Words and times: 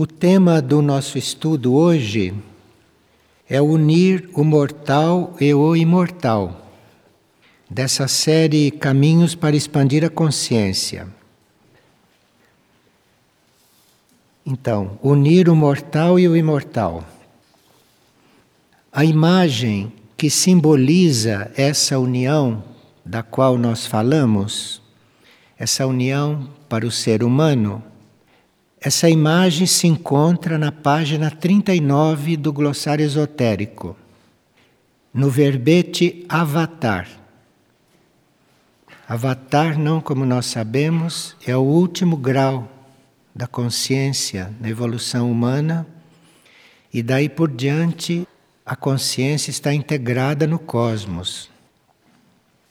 O 0.00 0.06
tema 0.06 0.62
do 0.62 0.80
nosso 0.80 1.18
estudo 1.18 1.74
hoje 1.74 2.32
é 3.46 3.60
unir 3.60 4.30
o 4.32 4.42
mortal 4.42 5.36
e 5.38 5.52
o 5.52 5.76
imortal, 5.76 6.70
dessa 7.68 8.08
série 8.08 8.70
Caminhos 8.70 9.34
para 9.34 9.54
Expandir 9.54 10.02
a 10.02 10.08
Consciência. 10.08 11.06
Então, 14.46 14.98
unir 15.02 15.50
o 15.50 15.54
mortal 15.54 16.18
e 16.18 16.26
o 16.26 16.34
imortal. 16.34 17.04
A 18.90 19.04
imagem 19.04 19.92
que 20.16 20.30
simboliza 20.30 21.52
essa 21.54 21.98
união 21.98 22.64
da 23.04 23.22
qual 23.22 23.58
nós 23.58 23.84
falamos, 23.84 24.80
essa 25.58 25.86
união 25.86 26.48
para 26.70 26.86
o 26.86 26.90
ser 26.90 27.22
humano, 27.22 27.84
essa 28.80 29.10
imagem 29.10 29.66
se 29.66 29.86
encontra 29.86 30.56
na 30.56 30.72
página 30.72 31.30
39 31.30 32.36
do 32.38 32.50
glossário 32.50 33.04
esotérico, 33.04 33.94
no 35.12 35.28
verbete 35.28 36.24
avatar. 36.26 37.06
Avatar, 39.06 39.78
não 39.78 40.00
como 40.00 40.24
nós 40.24 40.46
sabemos, 40.46 41.36
é 41.46 41.54
o 41.54 41.60
último 41.60 42.16
grau 42.16 42.70
da 43.34 43.46
consciência 43.46 44.50
na 44.58 44.70
evolução 44.70 45.30
humana, 45.30 45.86
e 46.92 47.02
daí 47.02 47.28
por 47.28 47.50
diante 47.50 48.26
a 48.64 48.74
consciência 48.74 49.50
está 49.50 49.74
integrada 49.74 50.46
no 50.46 50.58
cosmos. 50.58 51.50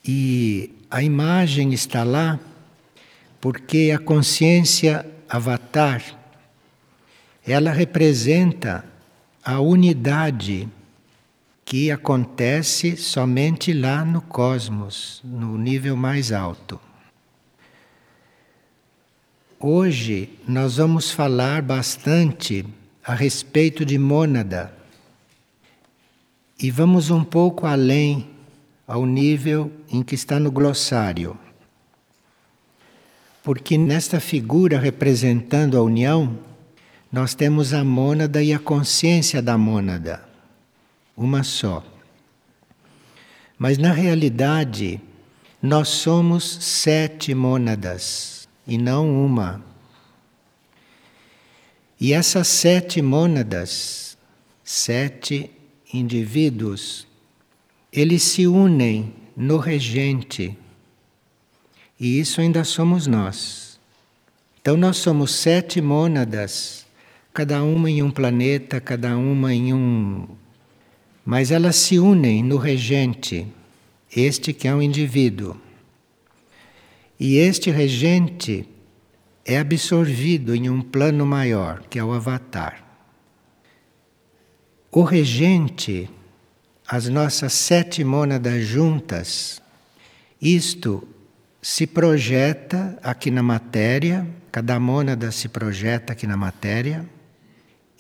E 0.04 0.72
a 0.90 1.04
imagem 1.04 1.72
está 1.72 2.04
lá 2.04 2.40
porque 3.40 3.94
a 3.96 4.00
consciência 4.00 5.06
avatar, 5.30 6.04
ela 7.46 7.72
representa 7.72 8.84
a 9.44 9.60
unidade 9.60 10.68
que 11.64 11.92
acontece 11.92 12.98
somente 12.98 13.72
lá 13.72 14.04
no 14.04 14.22
cosmos, 14.22 15.22
no 15.24 15.58
nível 15.58 15.96
mais 15.96 16.32
alto. 16.32 16.80
Hoje 19.60 20.30
nós 20.48 20.78
vamos 20.78 21.12
falar 21.12 21.62
bastante 21.62 22.66
a 23.04 23.14
respeito 23.14 23.86
de 23.86 24.00
mônada 24.00 24.74
e 26.60 26.72
vamos 26.72 27.12
um 27.12 27.24
pouco 27.24 27.68
além 27.68 28.30
ao 28.88 29.06
nível 29.06 29.72
em 29.92 30.02
que 30.02 30.16
está 30.16 30.40
no 30.40 30.52
glossário. 30.52 31.38
Porque 33.44 33.78
nesta 33.78 34.20
figura 34.20 34.80
representando 34.80 35.78
a 35.78 35.82
união, 35.82 36.38
nós 37.12 37.34
temos 37.34 37.74
a 37.74 37.84
mônada 37.84 38.44
e 38.44 38.54
a 38.54 38.60
consciência 38.60 39.42
da 39.42 39.58
mônada, 39.58 40.24
uma 41.16 41.44
só. 41.44 41.84
Mas 43.58 43.78
na 43.78 43.92
realidade, 43.92 45.02
nós 45.62 45.90
somos 45.90 46.46
sete 46.62 47.34
mônadas 47.34 48.48
e 48.66 48.78
não 48.78 49.26
uma. 49.26 49.64
E 52.00 52.14
essas 52.14 52.48
sete 52.48 53.02
mônadas, 53.02 54.18
sete 54.64 55.52
indivíduos, 55.94 57.06
eles 57.92 58.24
se 58.24 58.48
unem 58.48 59.14
no 59.36 59.58
regente 59.58 60.58
e 62.00 62.20
isso 62.20 62.40
ainda 62.40 62.64
somos 62.64 63.06
nós. 63.08 63.80
Então, 64.62 64.78
nós 64.78 64.98
somos 64.98 65.32
sete 65.32 65.82
mônadas, 65.82 66.86
cada 67.34 67.64
uma 67.64 67.90
em 67.90 68.02
um 68.02 68.12
planeta, 68.12 68.80
cada 68.80 69.18
uma 69.18 69.54
em 69.54 69.74
um. 69.74 70.28
Mas 71.26 71.52
elas 71.52 71.76
se 71.76 72.00
unem 72.00 72.44
no 72.44 72.58
regente, 72.58 73.48
este 74.16 74.54
que 74.54 74.68
é 74.68 74.74
um 74.74 74.82
indivíduo. 74.82 75.58
E 77.20 77.38
este 77.38 77.70
regente 77.70 78.68
é 79.46 79.58
absorvido 79.58 80.56
em 80.56 80.70
um 80.70 80.82
plano 80.82 81.26
maior, 81.26 81.84
que 81.90 82.00
é 82.00 82.04
o 82.04 82.14
avatar. 82.14 82.84
O 84.92 85.04
regente, 85.04 86.10
as 86.88 87.08
nossas 87.10 87.54
sete 87.54 88.04
mônadas 88.04 88.66
juntas, 88.66 89.62
isto 90.42 91.08
se 91.62 91.86
projeta 91.86 92.98
aqui 93.04 93.30
na 93.30 93.44
matéria, 93.44 94.28
cada 94.52 94.80
mônada 94.80 95.32
se 95.32 95.50
projeta 95.50 96.14
aqui 96.14 96.26
na 96.26 96.38
matéria, 96.38 97.06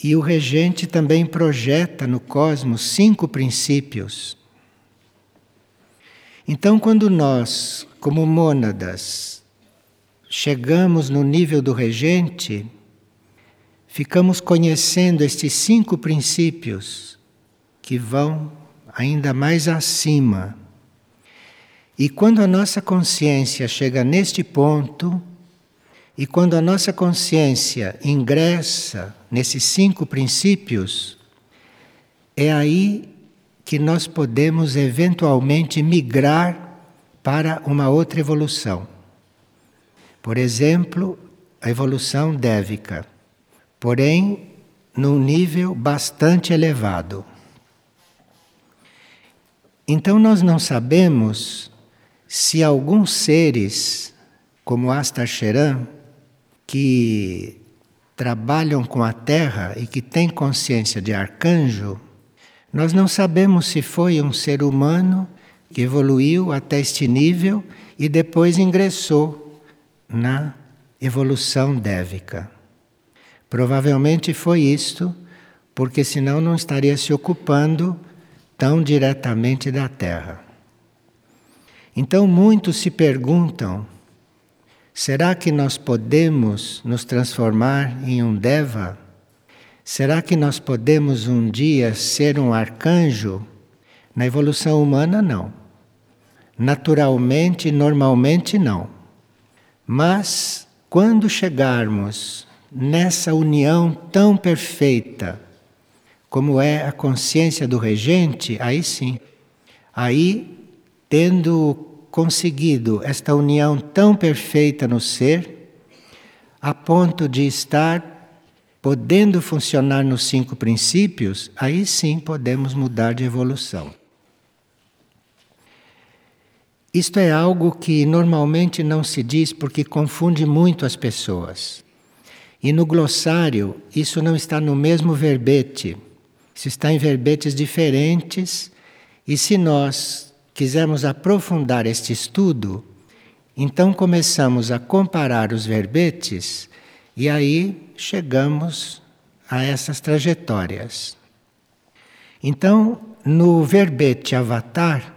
e 0.02 0.16
o 0.16 0.22
regente 0.22 0.88
também 0.88 1.26
projeta 1.26 2.08
no 2.08 2.20
cosmos 2.20 2.82
cinco 2.82 3.28
princípios. 3.28 4.38
Então, 6.48 6.80
quando 6.80 7.10
nós, 7.10 7.86
como 8.00 8.26
mônadas, 8.26 9.44
chegamos 10.30 11.10
no 11.10 11.24
nível 11.24 11.62
do 11.62 11.74
regente, 11.74 12.66
ficamos 13.88 14.40
conhecendo 14.40 15.22
estes 15.22 15.52
cinco 15.54 15.98
princípios 15.98 17.20
que 17.82 17.98
vão 17.98 18.52
ainda 18.94 19.34
mais 19.34 19.68
acima 19.68 20.59
e 22.00 22.08
quando 22.08 22.42
a 22.42 22.48
nossa 22.48 22.82
consciência 22.82 23.68
chega 23.68 24.06
neste 24.06 24.42
ponto, 24.42 25.22
e 26.18 26.26
quando 26.26 26.54
a 26.54 26.62
nossa 26.62 26.94
consciência 26.94 28.00
ingressa 28.02 29.14
nesses 29.30 29.66
cinco 29.66 30.06
princípios, 30.06 31.18
é 32.38 32.54
aí 32.54 33.14
que 33.66 33.78
nós 33.78 34.08
podemos 34.08 34.78
eventualmente 34.78 35.84
migrar 35.84 36.80
para 37.22 37.62
uma 37.66 37.90
outra 37.90 38.22
evolução. 38.22 38.88
Por 40.22 40.38
exemplo, 40.38 41.20
a 41.62 41.70
evolução 41.70 42.34
dévica, 42.34 43.06
porém 43.78 44.54
num 44.96 45.20
nível 45.20 45.76
bastante 45.76 46.54
elevado. 46.54 47.26
Então 49.86 50.18
nós 50.18 50.42
não 50.42 50.60
sabemos 50.60 51.70
se 52.32 52.64
alguns 52.64 53.12
seres, 53.12 54.14
como 54.64 54.92
Astacheran, 54.92 55.88
que 56.68 57.60
trabalham 58.16 58.84
com 58.84 59.02
a 59.02 59.12
Terra 59.12 59.74
e 59.76 59.88
que 59.88 60.00
têm 60.00 60.30
consciência 60.30 61.02
de 61.02 61.12
arcanjo, 61.12 62.00
nós 62.72 62.94
não 62.94 63.08
sabemos 63.08 63.66
se 63.66 63.82
foi 63.82 64.22
um 64.22 64.32
ser 64.32 64.62
humano 64.62 65.28
que 65.74 65.82
evoluiu 65.82 66.52
até 66.52 66.80
este 66.80 67.08
nível 67.08 67.64
e 67.98 68.08
depois 68.08 68.60
ingressou 68.60 69.60
na 70.08 70.54
evolução 71.02 71.76
dévica. 71.76 72.52
Provavelmente 73.50 74.36
foi 74.36 74.62
isto, 74.62 75.16
porque 75.74 76.04
senão 76.04 76.40
não 76.40 76.54
estaria 76.54 76.96
se 76.96 77.12
ocupando 77.12 78.00
tão 78.56 78.84
diretamente 78.84 79.72
da 79.72 79.90
Terra. 79.90 80.49
Então 82.02 82.26
muitos 82.26 82.78
se 82.78 82.90
perguntam: 82.90 83.86
será 84.94 85.36
que 85.36 85.52
nós 85.52 85.78
podemos 85.78 86.82
nos 86.86 87.04
transformar 87.04 88.08
em 88.08 88.24
um 88.24 88.34
Deva? 88.34 88.98
Será 89.84 90.22
que 90.22 90.38
nós 90.38 90.60
podemos 90.60 91.28
um 91.28 91.50
dia 91.50 91.94
ser 91.94 92.40
um 92.40 92.54
arcanjo? 92.54 93.46
Na 94.16 94.26
evolução 94.26 94.82
humana, 94.82 95.22
não. 95.22 95.52
Naturalmente, 96.58 97.70
normalmente, 97.70 98.58
não. 98.58 98.90
Mas 99.86 100.70
quando 100.90 101.30
chegarmos 101.30 102.48
nessa 102.72 103.34
união 103.34 103.92
tão 104.10 104.38
perfeita, 104.38 105.38
como 106.30 106.62
é 106.62 106.88
a 106.88 106.94
consciência 106.94 107.68
do 107.68 107.78
regente, 107.78 108.58
aí 108.62 108.84
sim. 108.84 109.20
Aí, 109.94 110.58
tendo 111.10 111.89
conseguido 112.12 113.02
esta 113.04 113.36
união 113.36 113.78
tão 113.78 114.16
perfeita 114.16 114.88
no 114.88 115.00
ser, 115.00 115.72
a 116.62 116.74
ponto 116.74 117.28
de 117.28 117.46
estar 117.46 118.18
podendo 118.82 119.42
funcionar 119.42 120.04
nos 120.04 120.26
cinco 120.26 120.56
princípios, 120.56 121.52
aí 121.56 121.86
sim 121.86 122.20
podemos 122.20 122.74
mudar 122.74 123.14
de 123.14 123.24
evolução. 123.24 123.94
Isto 126.94 127.20
é 127.20 127.32
algo 127.32 127.72
que 127.72 128.06
normalmente 128.06 128.82
não 128.82 129.04
se 129.04 129.22
diz 129.22 129.54
porque 129.54 129.84
confunde 129.84 130.46
muito 130.46 130.86
as 130.86 130.96
pessoas. 130.96 131.84
E 132.62 132.74
no 132.74 132.86
glossário, 132.86 133.76
isso 133.96 134.22
não 134.22 134.36
está 134.36 134.60
no 134.60 134.76
mesmo 134.76 135.14
verbete. 135.14 135.96
Isso 136.54 136.68
está 136.68 136.92
em 136.92 136.98
verbetes 136.98 137.54
diferentes. 137.54 138.72
E 139.28 139.38
se 139.38 139.58
nós 139.58 140.29
quisermos 140.60 141.06
aprofundar 141.06 141.86
este 141.86 142.12
estudo, 142.12 142.84
então 143.56 143.94
começamos 143.94 144.74
a 144.74 144.78
comparar 144.78 145.54
os 145.54 145.66
verbetes 145.66 146.70
e 147.16 147.30
aí 147.30 147.90
chegamos 147.96 149.02
a 149.50 149.64
essas 149.64 150.02
trajetórias. 150.02 151.16
Então, 152.44 153.00
no 153.24 153.64
verbete 153.64 154.36
avatar, 154.36 155.16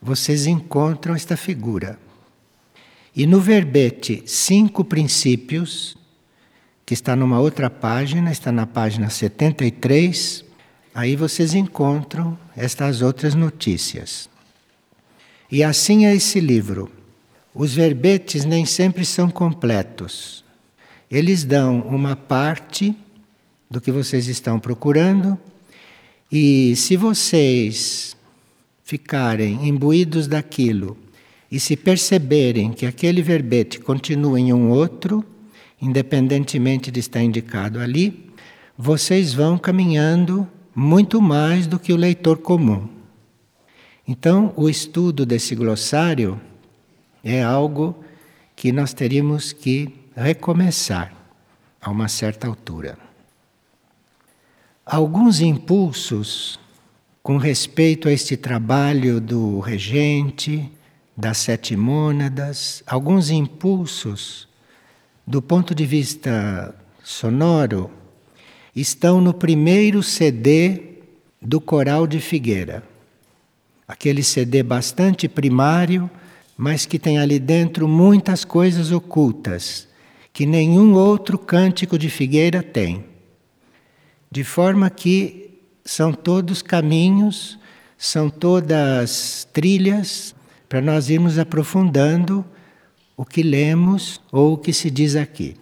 vocês 0.00 0.46
encontram 0.46 1.14
esta 1.14 1.38
figura. 1.38 1.98
E 3.16 3.26
no 3.26 3.40
verbete 3.40 4.22
cinco 4.26 4.84
princípios, 4.84 5.96
que 6.84 6.92
está 6.92 7.16
numa 7.16 7.40
outra 7.40 7.70
página, 7.70 8.30
está 8.30 8.52
na 8.52 8.66
página 8.66 9.08
73, 9.08 10.44
aí 10.94 11.16
vocês 11.16 11.54
encontram 11.54 12.38
estas 12.54 13.00
outras 13.00 13.34
notícias. 13.34 14.30
E 15.52 15.62
assim 15.62 16.06
é 16.06 16.14
esse 16.14 16.40
livro. 16.40 16.90
Os 17.54 17.74
verbetes 17.74 18.46
nem 18.46 18.64
sempre 18.64 19.04
são 19.04 19.28
completos. 19.28 20.42
Eles 21.10 21.44
dão 21.44 21.80
uma 21.80 22.16
parte 22.16 22.96
do 23.70 23.78
que 23.78 23.92
vocês 23.92 24.28
estão 24.28 24.58
procurando, 24.58 25.38
e 26.30 26.74
se 26.74 26.96
vocês 26.96 28.16
ficarem 28.82 29.68
imbuídos 29.68 30.26
daquilo 30.26 30.96
e 31.50 31.60
se 31.60 31.76
perceberem 31.76 32.72
que 32.72 32.86
aquele 32.86 33.20
verbete 33.20 33.78
continua 33.78 34.40
em 34.40 34.54
um 34.54 34.70
outro, 34.70 35.22
independentemente 35.82 36.90
de 36.90 37.00
estar 37.00 37.22
indicado 37.22 37.78
ali, 37.78 38.30
vocês 38.76 39.34
vão 39.34 39.58
caminhando 39.58 40.48
muito 40.74 41.20
mais 41.20 41.66
do 41.66 41.78
que 41.78 41.92
o 41.92 41.96
leitor 41.96 42.38
comum. 42.38 43.01
Então, 44.06 44.52
o 44.56 44.68
estudo 44.68 45.24
desse 45.24 45.54
glossário 45.54 46.40
é 47.22 47.42
algo 47.42 48.04
que 48.56 48.72
nós 48.72 48.92
teríamos 48.92 49.52
que 49.52 49.94
recomeçar 50.16 51.12
a 51.80 51.90
uma 51.90 52.08
certa 52.08 52.46
altura. 52.46 52.98
Alguns 54.84 55.40
impulsos 55.40 56.58
com 57.22 57.36
respeito 57.36 58.08
a 58.08 58.12
este 58.12 58.36
trabalho 58.36 59.20
do 59.20 59.60
regente, 59.60 60.70
das 61.16 61.38
sete 61.38 61.76
mônadas, 61.76 62.82
alguns 62.86 63.30
impulsos 63.30 64.48
do 65.24 65.40
ponto 65.40 65.74
de 65.74 65.86
vista 65.86 66.74
sonoro 67.02 67.90
estão 68.74 69.20
no 69.20 69.32
primeiro 69.32 70.02
CD 70.02 70.98
do 71.40 71.60
Coral 71.60 72.06
de 72.06 72.18
Figueira. 72.18 72.91
Aquele 73.92 74.22
CD 74.22 74.62
bastante 74.62 75.28
primário, 75.28 76.10
mas 76.56 76.86
que 76.86 76.98
tem 76.98 77.18
ali 77.18 77.38
dentro 77.38 77.86
muitas 77.86 78.42
coisas 78.42 78.90
ocultas 78.90 79.86
que 80.32 80.46
nenhum 80.46 80.94
outro 80.94 81.38
cântico 81.38 81.98
de 81.98 82.08
Figueira 82.08 82.62
tem. 82.62 83.04
De 84.30 84.42
forma 84.42 84.88
que 84.88 85.60
são 85.84 86.10
todos 86.10 86.62
caminhos, 86.62 87.58
são 87.98 88.30
todas 88.30 89.46
trilhas 89.52 90.34
para 90.70 90.80
nós 90.80 91.10
irmos 91.10 91.38
aprofundando 91.38 92.42
o 93.14 93.26
que 93.26 93.42
lemos 93.42 94.22
ou 94.32 94.54
o 94.54 94.56
que 94.56 94.72
se 94.72 94.90
diz 94.90 95.16
aqui. 95.16 95.54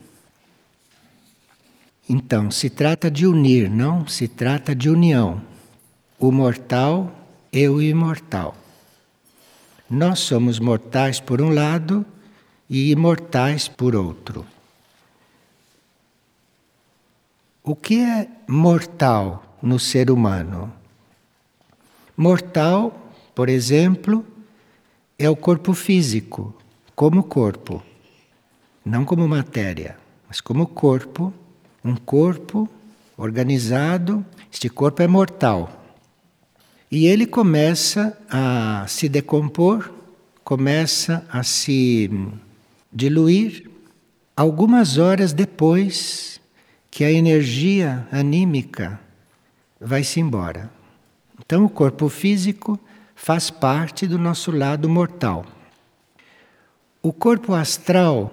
Então, 2.08 2.48
se 2.48 2.70
trata 2.70 3.10
de 3.10 3.26
unir, 3.26 3.68
não 3.68 4.06
se 4.06 4.28
trata 4.28 4.72
de 4.72 4.88
união. 4.88 5.42
O 6.16 6.30
mortal 6.30 7.19
e 7.52 7.68
o 7.68 7.80
imortal. 7.80 8.56
Nós 9.88 10.20
somos 10.20 10.58
mortais 10.58 11.18
por 11.18 11.42
um 11.42 11.52
lado 11.52 12.04
e 12.68 12.90
imortais 12.90 13.66
por 13.66 13.96
outro. 13.96 14.46
O 17.62 17.74
que 17.74 18.00
é 18.00 18.28
mortal 18.48 19.56
no 19.62 19.78
ser 19.78 20.10
humano? 20.10 20.72
Mortal, 22.16 23.12
por 23.34 23.48
exemplo, 23.48 24.24
é 25.18 25.28
o 25.28 25.36
corpo 25.36 25.74
físico, 25.74 26.54
como 26.94 27.22
corpo, 27.22 27.82
não 28.84 29.04
como 29.04 29.26
matéria, 29.28 29.98
mas 30.28 30.40
como 30.40 30.66
corpo, 30.66 31.32
um 31.84 31.96
corpo 31.96 32.68
organizado. 33.16 34.24
Este 34.52 34.68
corpo 34.68 35.02
é 35.02 35.06
mortal. 35.06 35.79
E 36.90 37.06
ele 37.06 37.24
começa 37.24 38.18
a 38.28 38.84
se 38.88 39.08
decompor, 39.08 39.92
começa 40.42 41.24
a 41.30 41.44
se 41.44 42.10
diluir 42.92 43.70
algumas 44.36 44.98
horas 44.98 45.32
depois 45.32 46.40
que 46.90 47.04
a 47.04 47.12
energia 47.12 48.08
anímica 48.10 48.98
vai-se 49.80 50.18
embora. 50.18 50.68
Então, 51.38 51.64
o 51.64 51.70
corpo 51.70 52.08
físico 52.08 52.78
faz 53.14 53.50
parte 53.50 54.06
do 54.08 54.18
nosso 54.18 54.50
lado 54.50 54.88
mortal. 54.88 55.46
O 57.00 57.12
corpo 57.12 57.54
astral 57.54 58.32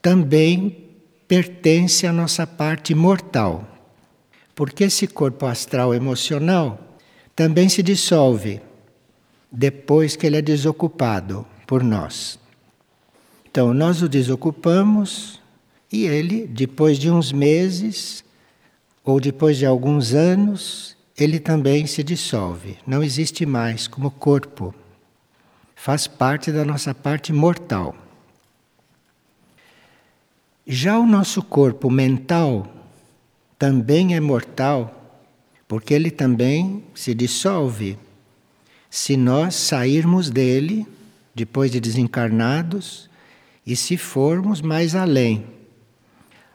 também 0.00 0.84
pertence 1.26 2.06
à 2.06 2.12
nossa 2.12 2.46
parte 2.46 2.94
mortal, 2.94 3.66
porque 4.54 4.84
esse 4.84 5.08
corpo 5.08 5.44
astral 5.46 5.92
emocional 5.92 6.85
também 7.36 7.68
se 7.68 7.82
dissolve 7.82 8.62
depois 9.52 10.16
que 10.16 10.26
ele 10.26 10.38
é 10.38 10.42
desocupado 10.42 11.46
por 11.66 11.84
nós. 11.84 12.38
Então, 13.44 13.74
nós 13.74 14.00
o 14.00 14.08
desocupamos 14.08 15.40
e 15.92 16.06
ele, 16.06 16.46
depois 16.46 16.98
de 16.98 17.10
uns 17.10 17.32
meses 17.32 18.24
ou 19.04 19.20
depois 19.20 19.58
de 19.58 19.66
alguns 19.66 20.14
anos, 20.14 20.96
ele 21.16 21.38
também 21.38 21.86
se 21.86 22.02
dissolve, 22.02 22.78
não 22.86 23.02
existe 23.02 23.46
mais 23.46 23.86
como 23.86 24.10
corpo. 24.10 24.74
Faz 25.74 26.06
parte 26.06 26.50
da 26.50 26.64
nossa 26.64 26.94
parte 26.94 27.32
mortal. 27.32 27.94
Já 30.66 30.98
o 30.98 31.06
nosso 31.06 31.42
corpo 31.42 31.90
mental 31.90 32.66
também 33.58 34.16
é 34.16 34.20
mortal, 34.20 35.05
porque 35.68 35.94
ele 35.94 36.10
também 36.10 36.84
se 36.94 37.14
dissolve 37.14 37.98
se 38.88 39.16
nós 39.16 39.54
sairmos 39.54 40.30
dele 40.30 40.86
depois 41.34 41.70
de 41.70 41.80
desencarnados 41.80 43.10
e 43.66 43.74
se 43.74 43.96
formos 43.96 44.62
mais 44.62 44.94
além. 44.94 45.44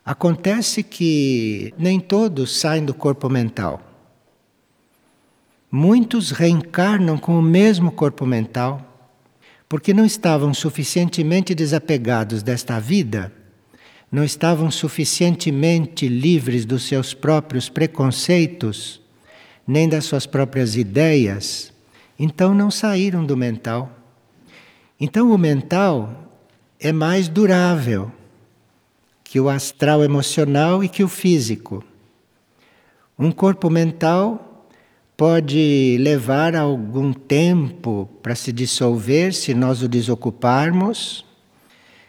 Acontece 0.04 0.82
que 0.82 1.74
nem 1.78 2.00
todos 2.00 2.58
saem 2.58 2.84
do 2.84 2.94
corpo 2.94 3.30
mental. 3.30 3.82
Muitos 5.70 6.32
reencarnam 6.32 7.18
com 7.18 7.38
o 7.38 7.42
mesmo 7.42 7.92
corpo 7.92 8.26
mental, 8.26 8.88
porque 9.70 9.94
não 9.94 10.04
estavam 10.04 10.54
suficientemente 10.54 11.54
desapegados 11.54 12.42
desta 12.44 12.80
vida, 12.80 13.32
não 14.12 14.24
estavam 14.24 14.70
suficientemente 14.70 16.08
livres 16.08 16.66
dos 16.66 16.84
seus 16.84 17.14
próprios 17.14 17.70
preconceitos, 17.70 19.02
nem 19.66 19.88
das 19.88 20.06
suas 20.06 20.26
próprias 20.26 20.76
ideias, 20.76 21.72
então 22.20 22.54
não 22.54 22.70
saíram 22.70 23.26
do 23.26 23.38
mental. 23.38 23.90
Então 25.00 25.32
o 25.32 25.38
mental 25.38 26.30
é 26.80 26.92
mais 26.92 27.28
durável 27.30 28.12
que 29.24 29.40
o 29.40 29.48
astral 29.48 30.04
emocional 30.04 30.84
e 30.84 30.90
que 30.90 31.04
o 31.04 31.08
físico. 31.08 31.84
Um 33.18 33.32
corpo 33.32 33.70
mental 33.70 34.68
pode 35.16 35.98
levar 36.00 36.56
algum 36.56 37.14
tempo 37.14 38.10
para 38.22 38.36
se 38.36 38.52
dissolver 38.52 39.34
se 39.34 39.54
nós 39.54 39.82
o 39.82 39.88
desocuparmos. 39.88 41.24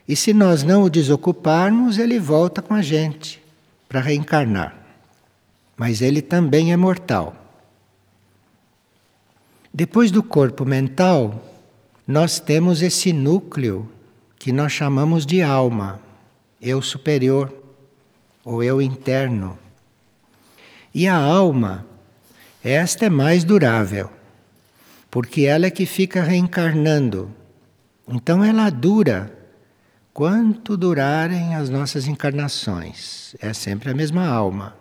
E 0.07 0.17
se 0.17 0.33
nós 0.33 0.63
não 0.63 0.83
o 0.83 0.91
desocuparmos, 0.91 1.99
ele 1.99 2.19
volta 2.19 2.61
com 2.61 2.75
a 2.75 2.83
gente 2.83 3.43
para 3.89 4.01
reencarnar. 4.01 4.77
Mas 5.77 6.01
ele 6.01 6.21
também 6.21 6.73
é 6.73 6.77
mortal. 6.77 7.35
Depois 9.73 10.11
do 10.11 10.23
corpo 10.23 10.65
mental, 10.65 11.43
nós 12.07 12.39
temos 12.39 12.83
esse 12.83 13.13
núcleo 13.13 13.91
que 14.39 14.53
nós 14.53 14.73
chamamos 14.73 15.25
de 15.25 15.41
alma, 15.41 16.01
eu 16.61 16.83
superior 16.83 17.53
ou 18.45 18.63
eu 18.63 18.83
interno. 18.83 19.59
E 20.95 21.07
a 21.07 21.17
alma 21.17 21.87
esta 22.63 23.07
é 23.07 23.11
mais 23.11 23.43
durável, 23.43 24.09
porque 25.11 25.43
ela 25.43 25.67
é 25.67 25.71
que 25.71 25.85
fica 25.85 26.23
reencarnando. 26.23 27.31
Então 28.07 28.45
ela 28.45 28.71
dura 28.71 29.33
quanto 30.13 30.77
durarem 30.77 31.55
as 31.55 31.71
nossas 31.71 32.07
encarnações. 32.07 33.35
É 33.41 33.53
sempre 33.53 33.91
a 33.91 33.95
mesma 33.95 34.27
alma. 34.27 34.77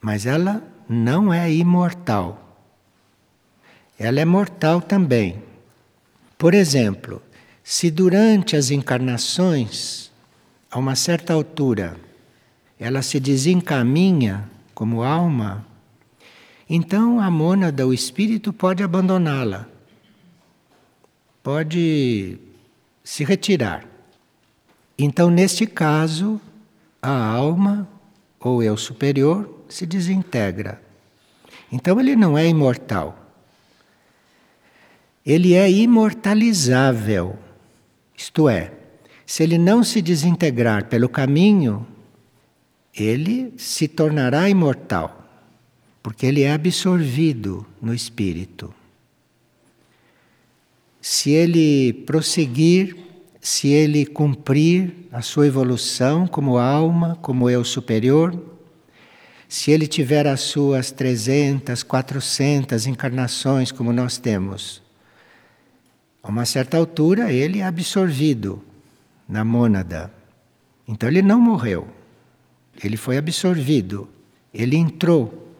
Mas 0.00 0.26
ela 0.26 0.62
não 0.88 1.32
é 1.32 1.52
imortal. 1.52 2.38
Ela 3.98 4.20
é 4.20 4.24
mortal 4.24 4.80
também. 4.80 5.42
Por 6.38 6.54
exemplo, 6.54 7.22
se 7.62 7.90
durante 7.90 8.56
as 8.56 8.70
encarnações, 8.70 10.10
a 10.70 10.78
uma 10.78 10.96
certa 10.96 11.32
altura, 11.32 11.96
ela 12.78 13.02
se 13.02 13.20
desencaminha 13.20 14.50
como 14.74 15.02
alma, 15.02 15.64
então 16.68 17.20
a 17.20 17.30
mônada, 17.30 17.86
o 17.86 17.92
espírito, 17.92 18.52
pode 18.52 18.82
abandoná-la, 18.82 19.68
pode 21.42 22.38
se 23.04 23.22
retirar. 23.22 23.91
Então, 25.04 25.30
neste 25.30 25.66
caso, 25.66 26.40
a 27.02 27.10
alma 27.10 27.88
ou 28.38 28.62
eu 28.62 28.76
superior 28.76 29.64
se 29.68 29.84
desintegra. 29.84 30.80
Então, 31.72 31.98
ele 31.98 32.14
não 32.14 32.38
é 32.38 32.46
imortal. 32.46 33.18
Ele 35.26 35.54
é 35.54 35.68
imortalizável. 35.68 37.36
Isto 38.16 38.48
é, 38.48 38.72
se 39.26 39.42
ele 39.42 39.58
não 39.58 39.82
se 39.82 40.00
desintegrar 40.00 40.86
pelo 40.86 41.08
caminho, 41.08 41.84
ele 42.94 43.52
se 43.56 43.88
tornará 43.88 44.48
imortal, 44.48 45.28
porque 46.00 46.26
ele 46.26 46.42
é 46.42 46.52
absorvido 46.52 47.66
no 47.80 47.92
espírito. 47.92 48.72
Se 51.00 51.32
ele 51.32 51.92
prosseguir, 51.92 53.10
se 53.44 53.70
ele 53.70 54.06
cumprir 54.06 55.08
a 55.10 55.20
sua 55.20 55.48
evolução 55.48 56.28
como 56.28 56.58
alma, 56.58 57.18
como 57.20 57.50
eu 57.50 57.64
superior, 57.64 58.40
se 59.48 59.72
ele 59.72 59.88
tiver 59.88 60.28
as 60.28 60.42
suas 60.42 60.92
300, 60.92 61.82
400 61.82 62.86
encarnações 62.86 63.72
como 63.72 63.92
nós 63.92 64.16
temos, 64.16 64.80
a 66.22 66.28
uma 66.28 66.46
certa 66.46 66.76
altura 66.76 67.32
ele 67.32 67.58
é 67.58 67.64
absorvido 67.64 68.62
na 69.28 69.44
mônada. 69.44 70.08
Então 70.86 71.08
ele 71.08 71.20
não 71.20 71.40
morreu. 71.40 71.88
Ele 72.82 72.96
foi 72.96 73.18
absorvido, 73.18 74.08
ele 74.54 74.76
entrou 74.76 75.52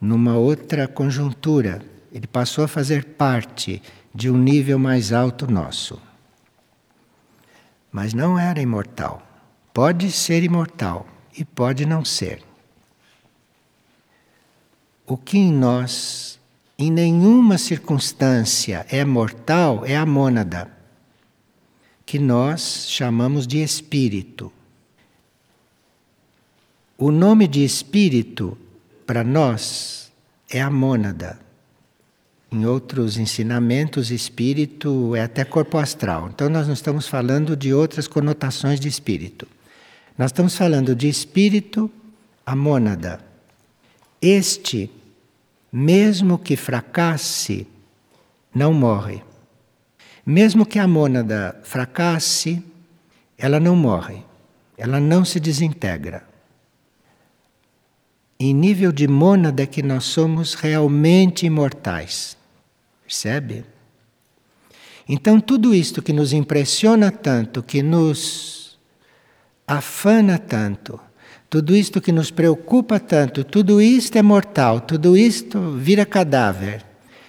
numa 0.00 0.36
outra 0.36 0.86
conjuntura, 0.86 1.82
ele 2.12 2.26
passou 2.28 2.62
a 2.62 2.68
fazer 2.68 3.04
parte 3.04 3.82
de 4.14 4.30
um 4.30 4.38
nível 4.38 4.78
mais 4.78 5.12
alto 5.12 5.50
nosso. 5.50 6.05
Mas 7.96 8.12
não 8.12 8.38
era 8.38 8.60
imortal. 8.60 9.22
Pode 9.72 10.12
ser 10.12 10.42
imortal 10.42 11.06
e 11.34 11.46
pode 11.46 11.86
não 11.86 12.04
ser. 12.04 12.42
O 15.06 15.16
que 15.16 15.38
em 15.38 15.50
nós, 15.50 16.38
em 16.78 16.90
nenhuma 16.90 17.56
circunstância, 17.56 18.84
é 18.90 19.02
mortal 19.02 19.82
é 19.86 19.96
a 19.96 20.04
mônada, 20.04 20.70
que 22.04 22.18
nós 22.18 22.84
chamamos 22.86 23.46
de 23.46 23.62
espírito. 23.62 24.52
O 26.98 27.10
nome 27.10 27.48
de 27.48 27.64
espírito, 27.64 28.58
para 29.06 29.24
nós, 29.24 30.12
é 30.50 30.60
a 30.60 30.68
mônada. 30.68 31.45
Em 32.50 32.64
outros 32.64 33.16
ensinamentos, 33.16 34.10
espírito 34.10 35.14
é 35.16 35.22
até 35.22 35.44
corpo 35.44 35.78
astral. 35.78 36.30
Então, 36.32 36.48
nós 36.48 36.66
não 36.66 36.74
estamos 36.74 37.08
falando 37.08 37.56
de 37.56 37.74
outras 37.74 38.06
conotações 38.06 38.78
de 38.78 38.88
espírito. 38.88 39.48
Nós 40.16 40.30
estamos 40.30 40.56
falando 40.56 40.94
de 40.94 41.08
espírito, 41.08 41.90
a 42.44 42.54
mônada. 42.54 43.20
Este, 44.22 44.90
mesmo 45.72 46.38
que 46.38 46.56
fracasse, 46.56 47.66
não 48.54 48.72
morre. 48.72 49.22
Mesmo 50.24 50.64
que 50.64 50.78
a 50.78 50.86
mônada 50.86 51.60
fracasse, 51.64 52.62
ela 53.36 53.60
não 53.60 53.76
morre, 53.76 54.22
ela 54.78 55.00
não 55.00 55.24
se 55.24 55.40
desintegra 55.40 56.24
em 58.38 58.52
nível 58.52 58.92
de 58.92 59.08
mônada 59.08 59.62
é 59.62 59.66
que 59.66 59.82
nós 59.82 60.04
somos 60.04 60.54
realmente 60.54 61.46
imortais. 61.46 62.35
Percebe? 63.06 63.64
Então, 65.08 65.40
tudo 65.40 65.72
isto 65.72 66.02
que 66.02 66.12
nos 66.12 66.32
impressiona 66.32 67.12
tanto, 67.12 67.62
que 67.62 67.80
nos 67.80 68.76
afana 69.64 70.36
tanto, 70.36 70.98
tudo 71.48 71.76
isto 71.76 72.00
que 72.00 72.10
nos 72.10 72.32
preocupa 72.32 72.98
tanto, 72.98 73.44
tudo 73.44 73.80
isto 73.80 74.16
é 74.16 74.22
mortal, 74.22 74.80
tudo 74.80 75.16
isto 75.16 75.76
vira 75.76 76.04
cadáver. 76.04 76.84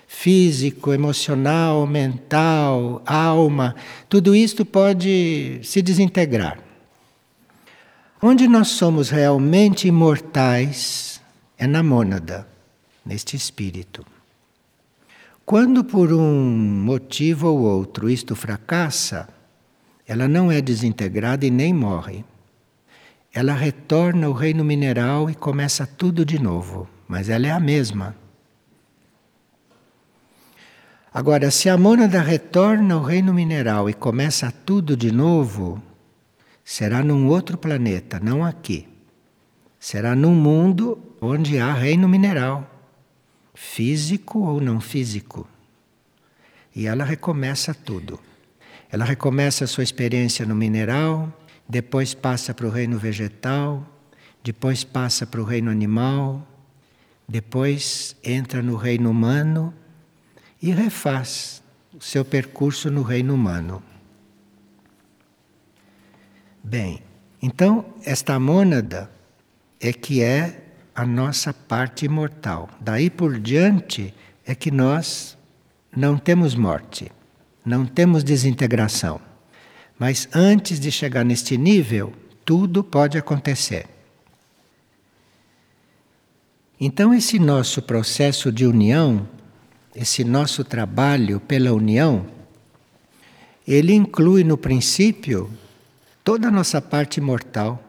Físico, 0.08 0.92
emocional, 0.92 1.86
mental, 1.86 3.04
alma, 3.06 3.76
tudo 4.10 4.36
isto 4.36 4.66
pode 4.66 5.60
se 5.62 5.82
desintegrar. 5.82 6.60
Onde 8.20 8.48
nós 8.48 8.70
somos 8.70 9.10
realmente 9.10 9.88
imortais 9.88 11.22
é 11.58 11.68
na 11.68 11.84
mônada, 11.84 12.48
neste 13.06 13.36
espírito. 13.36 14.04
Quando 15.48 15.82
por 15.82 16.12
um 16.12 16.44
motivo 16.84 17.48
ou 17.48 17.60
outro 17.62 18.10
isto 18.10 18.36
fracassa, 18.36 19.30
ela 20.06 20.27
não 20.27 20.51
é 20.51 20.60
desintegrada 20.60 21.46
e 21.46 21.50
nem 21.50 21.74
morre. 21.74 22.25
Ela 23.34 23.54
retorna 23.54 24.27
ao 24.27 24.34
reino 24.34 24.66
mineral 24.66 25.30
e 25.30 25.36
começa 25.36 25.88
tudo 25.88 26.25
de 26.25 26.38
novo, 26.38 26.86
mas 27.08 27.30
ela 27.30 27.48
é 27.48 27.51
a 27.51 27.62
mesma. 27.62 28.13
Agora, 31.13 31.50
se 31.50 31.70
a 31.70 31.77
mônada 31.77 32.22
retorna 32.22 32.96
ao 32.96 33.01
reino 33.01 33.34
mineral 33.34 33.89
e 33.89 33.94
começa 33.94 34.51
tudo 34.51 34.98
de 34.98 35.13
novo, 35.13 35.82
será 36.62 37.01
num 37.01 37.25
outro 37.30 37.58
planeta, 37.58 38.20
não 38.20 38.44
aqui. 38.44 38.86
Será 39.80 40.13
num 40.13 40.36
mundo 40.36 41.00
onde 41.22 41.58
há 41.58 41.72
reino 41.72 42.06
mineral, 42.10 42.77
físico 43.58 44.40
ou 44.40 44.62
não 44.62 44.80
físico. 44.80 45.48
E 46.76 46.86
ela 46.86 47.04
recomeça 47.04 47.74
tudo. 47.74 48.20
Ela 48.92 49.04
recomeça 49.04 49.64
a 49.64 49.68
sua 49.68 49.84
experiência 49.84 50.46
no 50.46 50.54
mineral, 50.54 51.34
depois 51.68 52.14
passa 52.14 52.54
para 52.54 52.68
o 52.68 52.70
reino 52.70 53.00
vegetal, 53.00 53.84
depois 54.44 54.84
passa 54.84 55.26
para 55.26 55.42
o 55.42 55.44
reino 55.44 55.72
animal, 55.72 56.48
depois 57.28 58.16
entra 58.24 58.62
no 58.62 58.76
reino 58.76 59.10
humano 59.10 59.74
e 60.62 60.70
refaz 60.70 61.64
o 61.96 62.02
seu 62.02 62.24
percurso 62.24 62.92
no 62.92 63.02
reino 63.02 63.34
humano. 63.34 63.82
Bem, 66.64 67.02
então 67.42 67.86
esta 68.06 68.40
mônada 68.40 69.10
é 69.80 69.92
que 69.92 70.22
é 70.22 70.67
a 70.98 71.06
nossa 71.06 71.54
parte 71.54 72.06
imortal. 72.06 72.68
Daí 72.82 73.08
por 73.08 73.39
diante 73.39 74.12
é 74.44 74.56
que 74.56 74.72
nós 74.72 75.38
não 75.96 76.18
temos 76.18 76.56
morte, 76.56 77.12
não 77.63 77.86
temos 77.86 78.24
desintegração. 78.24 79.22
Mas 80.00 80.27
antes 80.34 80.80
de 80.80 80.92
chegar 80.92 81.24
neste 81.24 81.56
nível, 81.56 82.12
tudo 82.44 82.84
pode 82.84 83.16
acontecer. 83.16 83.86
Então, 86.80 87.13
esse 87.13 87.38
nosso 87.38 87.80
processo 87.80 88.51
de 88.51 88.66
união, 88.66 89.27
esse 89.96 90.24
nosso 90.24 90.63
trabalho 90.63 91.39
pela 91.39 91.74
união, 91.74 92.25
ele 93.68 93.94
inclui 93.94 94.44
no 94.44 94.58
princípio 94.58 95.51
toda 96.24 96.48
a 96.48 96.51
nossa 96.51 96.82
parte 96.82 97.22
mortal. 97.22 97.84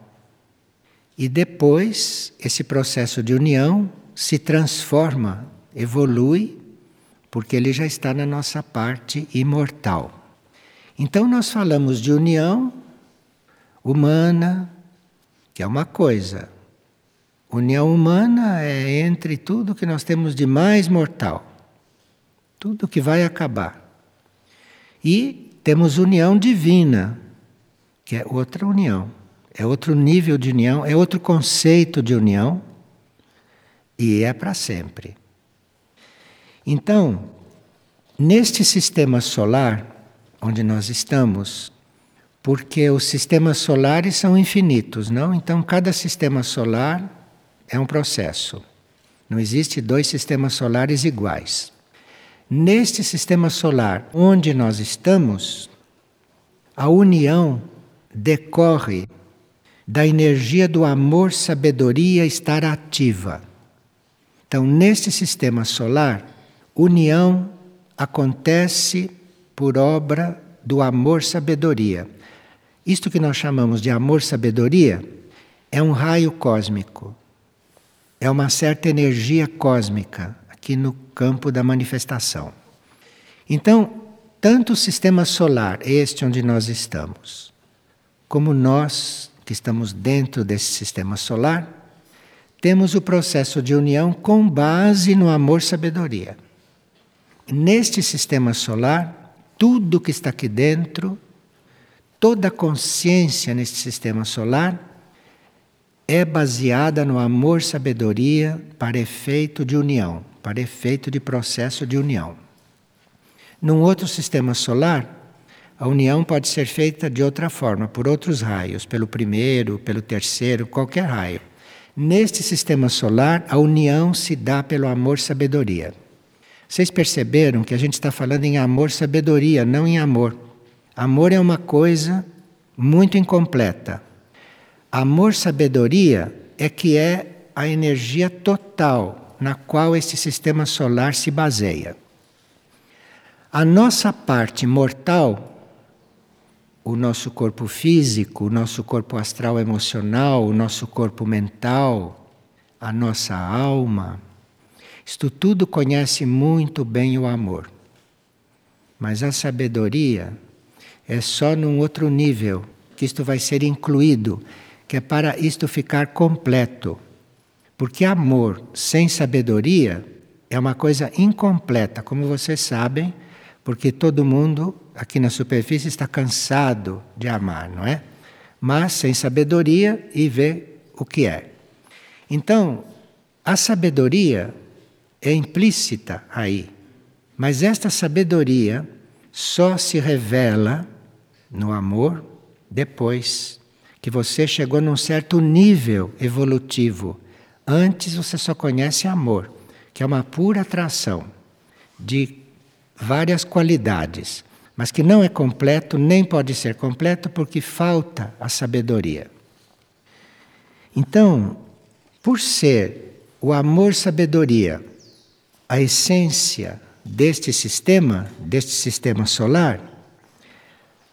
E 1.18 1.28
depois 1.28 2.32
esse 2.38 2.62
processo 2.62 3.24
de 3.24 3.34
união 3.34 3.90
se 4.14 4.38
transforma, 4.38 5.44
evolui, 5.74 6.56
porque 7.28 7.56
ele 7.56 7.72
já 7.72 7.84
está 7.84 8.14
na 8.14 8.24
nossa 8.24 8.62
parte 8.62 9.28
imortal. 9.34 10.14
Então 10.96 11.28
nós 11.28 11.50
falamos 11.50 12.00
de 12.00 12.12
união 12.12 12.72
humana, 13.82 14.72
que 15.52 15.60
é 15.60 15.66
uma 15.66 15.84
coisa. 15.84 16.48
União 17.50 17.92
humana 17.92 18.62
é 18.62 19.00
entre 19.00 19.36
tudo 19.36 19.74
que 19.74 19.86
nós 19.86 20.04
temos 20.04 20.36
de 20.36 20.46
mais 20.46 20.86
mortal, 20.86 21.44
tudo 22.60 22.86
que 22.86 23.00
vai 23.00 23.24
acabar. 23.24 23.84
E 25.04 25.50
temos 25.64 25.98
união 25.98 26.38
divina, 26.38 27.18
que 28.04 28.16
é 28.16 28.24
outra 28.24 28.66
união, 28.66 29.17
é 29.58 29.66
outro 29.66 29.92
nível 29.92 30.38
de 30.38 30.50
união, 30.50 30.86
é 30.86 30.94
outro 30.94 31.18
conceito 31.18 32.00
de 32.00 32.14
união 32.14 32.62
e 33.98 34.22
é 34.22 34.32
para 34.32 34.54
sempre. 34.54 35.16
Então, 36.64 37.24
neste 38.16 38.64
sistema 38.64 39.20
solar 39.20 39.84
onde 40.40 40.62
nós 40.62 40.88
estamos, 40.88 41.72
porque 42.40 42.88
os 42.88 43.02
sistemas 43.02 43.58
solares 43.58 44.14
são 44.14 44.38
infinitos, 44.38 45.10
não? 45.10 45.34
Então, 45.34 45.60
cada 45.60 45.92
sistema 45.92 46.44
solar 46.44 47.10
é 47.68 47.80
um 47.80 47.84
processo. 47.84 48.62
Não 49.28 49.40
existe 49.40 49.80
dois 49.80 50.06
sistemas 50.06 50.54
solares 50.54 51.04
iguais. 51.04 51.72
Neste 52.48 53.02
sistema 53.02 53.50
solar 53.50 54.08
onde 54.14 54.54
nós 54.54 54.78
estamos, 54.78 55.68
a 56.76 56.88
união 56.88 57.60
decorre 58.14 59.08
da 59.90 60.06
energia 60.06 60.68
do 60.68 60.84
amor-sabedoria 60.84 62.26
estar 62.26 62.62
ativa. 62.62 63.40
Então, 64.46 64.66
neste 64.66 65.10
sistema 65.10 65.64
solar, 65.64 66.30
união 66.76 67.48
acontece 67.96 69.10
por 69.56 69.78
obra 69.78 70.38
do 70.62 70.82
amor-sabedoria. 70.82 72.06
Isto 72.84 73.10
que 73.10 73.18
nós 73.18 73.38
chamamos 73.38 73.80
de 73.80 73.88
amor-sabedoria 73.88 75.02
é 75.72 75.82
um 75.82 75.92
raio 75.92 76.32
cósmico, 76.32 77.16
é 78.20 78.30
uma 78.30 78.50
certa 78.50 78.90
energia 78.90 79.48
cósmica 79.48 80.36
aqui 80.50 80.76
no 80.76 80.92
campo 81.14 81.50
da 81.50 81.64
manifestação. 81.64 82.52
Então, 83.48 84.02
tanto 84.38 84.74
o 84.74 84.76
sistema 84.76 85.24
solar, 85.24 85.78
este 85.80 86.26
onde 86.26 86.42
nós 86.42 86.68
estamos, 86.68 87.54
como 88.28 88.52
nós 88.52 89.30
que 89.48 89.54
estamos 89.54 89.94
dentro 89.94 90.44
desse 90.44 90.70
sistema 90.72 91.16
solar, 91.16 91.66
temos 92.60 92.94
o 92.94 93.00
processo 93.00 93.62
de 93.62 93.74
união 93.74 94.12
com 94.12 94.46
base 94.46 95.14
no 95.14 95.30
amor-sabedoria. 95.30 96.36
Neste 97.50 98.02
sistema 98.02 98.52
solar, 98.52 99.34
tudo 99.56 100.02
que 100.02 100.10
está 100.10 100.28
aqui 100.28 100.48
dentro, 100.48 101.18
toda 102.20 102.48
a 102.48 102.50
consciência 102.50 103.54
neste 103.54 103.78
sistema 103.78 104.22
solar, 104.26 104.78
é 106.06 106.26
baseada 106.26 107.02
no 107.02 107.18
amor-sabedoria 107.18 108.62
para 108.78 108.98
efeito 108.98 109.64
de 109.64 109.78
união, 109.78 110.22
para 110.42 110.60
efeito 110.60 111.10
de 111.10 111.18
processo 111.18 111.86
de 111.86 111.96
união. 111.96 112.36
Num 113.62 113.80
outro 113.80 114.06
sistema 114.06 114.52
solar, 114.52 115.17
a 115.78 115.86
união 115.86 116.24
pode 116.24 116.48
ser 116.48 116.66
feita 116.66 117.08
de 117.08 117.22
outra 117.22 117.48
forma, 117.48 117.86
por 117.86 118.08
outros 118.08 118.40
raios, 118.40 118.84
pelo 118.84 119.06
primeiro, 119.06 119.78
pelo 119.78 120.02
terceiro, 120.02 120.66
qualquer 120.66 121.04
raio. 121.04 121.40
Neste 121.96 122.42
sistema 122.42 122.88
solar, 122.88 123.44
a 123.48 123.56
união 123.58 124.12
se 124.12 124.34
dá 124.34 124.60
pelo 124.62 124.88
amor-sabedoria. 124.88 125.94
Vocês 126.68 126.90
perceberam 126.90 127.62
que 127.62 127.74
a 127.74 127.78
gente 127.78 127.94
está 127.94 128.10
falando 128.10 128.44
em 128.44 128.58
amor-sabedoria, 128.58 129.64
não 129.64 129.86
em 129.86 129.98
amor. 129.98 130.36
Amor 130.96 131.32
é 131.32 131.38
uma 131.38 131.56
coisa 131.56 132.26
muito 132.76 133.16
incompleta. 133.16 134.02
Amor-sabedoria 134.90 136.34
é 136.58 136.68
que 136.68 136.96
é 136.96 137.46
a 137.54 137.68
energia 137.68 138.28
total 138.28 139.36
na 139.40 139.54
qual 139.54 139.94
este 139.94 140.16
sistema 140.16 140.66
solar 140.66 141.14
se 141.14 141.30
baseia. 141.30 141.96
A 143.52 143.64
nossa 143.64 144.12
parte 144.12 144.66
mortal 144.66 145.57
o 146.92 146.96
nosso 146.96 147.30
corpo 147.30 147.66
físico, 147.66 148.46
o 148.46 148.50
nosso 148.50 148.82
corpo 148.82 149.18
astral 149.18 149.60
emocional, 149.60 150.46
o 150.46 150.54
nosso 150.54 150.86
corpo 150.86 151.26
mental, 151.26 152.32
a 152.80 152.90
nossa 152.90 153.36
alma. 153.36 154.18
Isto 155.04 155.30
tudo 155.30 155.66
conhece 155.66 156.24
muito 156.24 156.86
bem 156.86 157.18
o 157.18 157.26
amor. 157.26 157.70
Mas 158.98 159.22
a 159.22 159.30
sabedoria 159.32 160.32
é 161.06 161.20
só 161.20 161.54
num 161.54 161.78
outro 161.78 162.08
nível 162.08 162.64
que 162.96 163.04
isto 163.04 163.22
vai 163.22 163.38
ser 163.38 163.62
incluído, 163.62 164.42
que 164.88 164.96
é 164.96 165.00
para 165.00 165.38
isto 165.38 165.68
ficar 165.68 166.06
completo. 166.06 166.98
Porque 167.76 168.02
amor 168.06 168.62
sem 168.72 169.08
sabedoria 169.08 170.02
é 170.48 170.58
uma 170.58 170.74
coisa 170.74 171.12
incompleta, 171.18 172.02
como 172.02 172.26
vocês 172.26 172.62
sabem, 172.62 173.12
porque 173.62 173.92
todo 173.92 174.24
mundo 174.24 174.74
aqui 174.98 175.20
na 175.20 175.30
superfície 175.30 175.86
está 175.86 176.08
cansado 176.08 177.00
de 177.16 177.28
amar, 177.28 177.70
não 177.70 177.86
é? 177.86 178.02
Mas 178.60 178.94
sem 178.94 179.14
sabedoria 179.14 180.10
e 180.12 180.28
vê 180.28 180.64
o 180.96 181.04
que 181.04 181.24
é. 181.24 181.52
Então, 182.28 182.84
a 183.44 183.56
sabedoria 183.56 184.52
é 185.22 185.32
implícita 185.32 186.24
aí, 186.28 186.68
mas 187.36 187.62
esta 187.62 187.88
sabedoria 187.88 188.86
só 189.30 189.76
se 189.78 190.00
revela 190.00 190.86
no 191.48 191.72
amor 191.72 192.24
depois 192.68 193.60
que 194.02 194.10
você 194.10 194.46
chegou 194.48 194.80
num 194.80 194.96
certo 194.96 195.40
nível 195.40 196.12
evolutivo. 196.20 197.20
Antes 197.64 198.14
você 198.14 198.36
só 198.36 198.52
conhece 198.52 199.06
amor, 199.06 199.50
que 199.94 200.02
é 200.02 200.06
uma 200.06 200.24
pura 200.24 200.62
atração 200.62 201.24
de 201.98 202.38
várias 202.96 203.44
qualidades 203.44 204.44
mas 204.78 204.92
que 204.92 205.02
não 205.02 205.24
é 205.24 205.28
completo, 205.28 205.98
nem 205.98 206.24
pode 206.24 206.54
ser 206.54 206.76
completo, 206.76 207.28
porque 207.28 207.60
falta 207.60 208.32
a 208.38 208.48
sabedoria. 208.48 209.28
Então, 210.94 211.56
por 212.22 212.38
ser 212.38 213.24
o 213.40 213.52
amor-sabedoria 213.52 214.80
a 215.68 215.80
essência 215.80 216.80
deste 217.04 217.52
sistema, 217.52 218.30
deste 218.38 218.70
sistema 218.70 219.26
solar, 219.26 219.80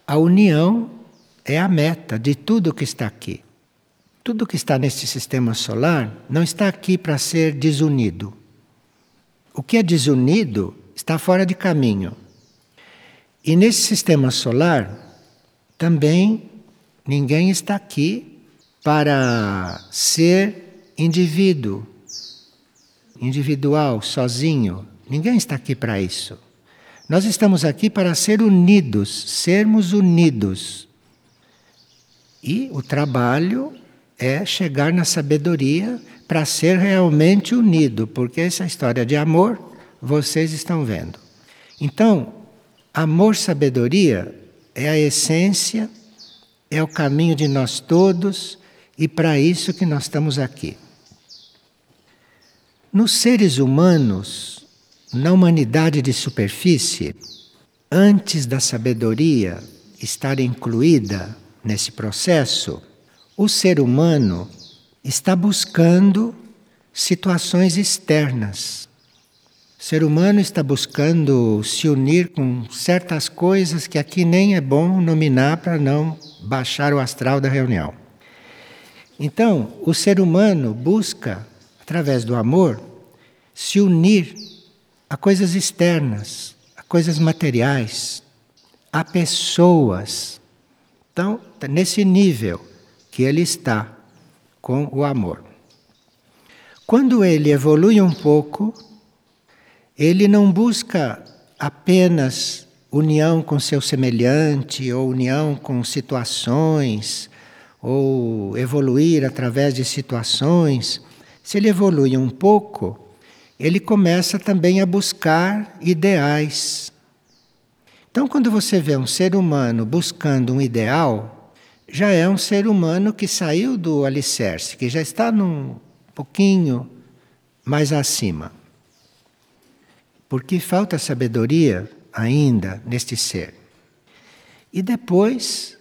a 0.05 0.15
união 0.15 0.91
é 1.43 1.59
a 1.59 1.67
meta 1.67 2.19
de 2.19 2.35
tudo 2.35 2.71
que 2.71 2.83
está 2.83 3.07
aqui. 3.07 3.43
Tudo 4.23 4.45
que 4.45 4.55
está 4.55 4.77
neste 4.77 5.07
sistema 5.07 5.55
solar 5.55 6.15
não 6.29 6.43
está 6.43 6.67
aqui 6.67 6.99
para 6.99 7.17
ser 7.17 7.53
desunido. 7.53 8.31
O 9.55 9.63
que 9.63 9.77
é 9.77 9.81
desunido 9.81 10.75
está 10.95 11.17
fora 11.17 11.47
de 11.47 11.55
caminho. 11.55 12.15
E 13.45 13.55
nesse 13.55 13.83
sistema 13.83 14.31
solar, 14.31 14.89
também 15.77 16.49
ninguém 17.07 17.51
está 17.51 17.75
aqui 17.75 18.39
para 18.83 19.79
ser 19.91 20.91
indivíduo, 20.97 21.85
individual, 23.21 24.01
sozinho. 24.01 24.87
Ninguém 25.07 25.37
está 25.37 25.53
aqui 25.53 25.75
para 25.75 26.01
isso. 26.01 26.39
Nós 27.07 27.23
estamos 27.23 27.63
aqui 27.63 27.87
para 27.87 28.15
ser 28.15 28.41
unidos, 28.41 29.29
sermos 29.29 29.93
unidos. 29.93 30.87
E 32.41 32.67
o 32.71 32.81
trabalho 32.81 33.73
é 34.17 34.43
chegar 34.43 34.91
na 34.91 35.05
sabedoria 35.05 36.01
para 36.27 36.45
ser 36.45 36.79
realmente 36.79 37.53
unido, 37.53 38.07
porque 38.07 38.41
essa 38.41 38.65
história 38.65 39.05
de 39.05 39.15
amor 39.15 39.59
vocês 40.01 40.51
estão 40.51 40.83
vendo. 40.83 41.19
Então, 41.79 42.44
Amor, 42.95 43.35
sabedoria 43.35 44.33
é 44.73 44.87
a 44.87 44.97
essência, 44.97 45.89
é 46.71 46.81
o 46.81 46.87
caminho 46.87 47.35
de 47.35 47.45
nós 47.45 47.81
todos 47.81 48.57
e 48.97 49.05
para 49.05 49.37
isso 49.37 49.73
que 49.73 49.85
nós 49.85 50.03
estamos 50.03 50.39
aqui. 50.39 50.77
Nos 52.93 53.11
seres 53.11 53.57
humanos, 53.57 54.65
na 55.13 55.33
humanidade 55.33 56.01
de 56.01 56.13
superfície, 56.13 57.13
antes 57.91 58.45
da 58.45 58.61
sabedoria 58.61 59.61
estar 60.01 60.39
incluída 60.39 61.35
nesse 61.61 61.91
processo, 61.91 62.81
o 63.35 63.49
ser 63.49 63.81
humano 63.81 64.49
está 65.03 65.35
buscando 65.35 66.33
situações 66.93 67.75
externas 67.75 68.87
ser 69.87 70.03
humano 70.03 70.39
está 70.39 70.63
buscando 70.63 71.63
se 71.63 71.87
unir 71.87 72.29
com 72.29 72.67
certas 72.71 73.29
coisas 73.29 73.85
que 73.85 73.99
aqui 73.99 74.25
nem 74.25 74.55
é 74.55 74.59
bom 74.59 74.99
nominar 74.99 75.57
para 75.57 75.77
não 75.77 76.17
baixar 76.41 76.91
o 76.91 76.97
astral 76.97 77.39
da 77.39 77.47
reunião. 77.47 77.93
Então, 79.19 79.73
o 79.83 79.93
ser 79.93 80.19
humano 80.19 80.73
busca, 80.73 81.45
através 81.79 82.25
do 82.25 82.35
amor, 82.35 82.81
se 83.53 83.79
unir 83.79 84.35
a 85.07 85.15
coisas 85.15 85.53
externas, 85.53 86.55
a 86.75 86.81
coisas 86.81 87.19
materiais, 87.19 88.23
a 88.91 89.03
pessoas. 89.03 90.41
Então, 91.13 91.39
nesse 91.69 92.03
nível 92.03 92.59
que 93.11 93.21
ele 93.21 93.43
está 93.43 93.95
com 94.59 94.89
o 94.91 95.03
amor. 95.03 95.43
Quando 96.87 97.23
ele 97.23 97.51
evolui 97.51 98.01
um 98.01 98.11
pouco, 98.11 98.73
ele 99.97 100.27
não 100.27 100.51
busca 100.51 101.23
apenas 101.57 102.67
união 102.91 103.41
com 103.41 103.57
seu 103.57 103.79
semelhante 103.79 104.91
ou 104.91 105.09
união 105.09 105.55
com 105.55 105.81
situações 105.85 107.29
ou 107.81 108.57
evoluir 108.57 109.23
através 109.23 109.73
de 109.73 109.85
situações. 109.85 111.01
Se 111.41 111.57
ele 111.57 111.69
evolui 111.69 112.17
um 112.17 112.29
pouco, 112.29 112.99
ele 113.57 113.79
começa 113.79 114.37
também 114.37 114.81
a 114.81 114.85
buscar 114.85 115.77
ideais. 115.79 116.91
Então, 118.11 118.27
quando 118.27 118.51
você 118.51 118.81
vê 118.81 118.97
um 118.97 119.07
ser 119.07 119.33
humano 119.33 119.85
buscando 119.85 120.53
um 120.53 120.61
ideal, 120.61 121.53
já 121.87 122.09
é 122.09 122.27
um 122.27 122.37
ser 122.37 122.67
humano 122.67 123.13
que 123.13 123.29
saiu 123.29 123.77
do 123.77 124.03
alicerce, 124.03 124.75
que 124.75 124.89
já 124.89 125.01
está 125.01 125.31
num 125.31 125.77
pouquinho 126.13 126.89
mais 127.63 127.93
acima 127.93 128.51
porque 130.35 130.59
falta 130.59 130.99
sabedoria 130.99 131.89
ainda 132.11 132.83
neste 132.85 133.15
ser. 133.15 133.53
E 134.73 134.81
depois, 134.81 135.77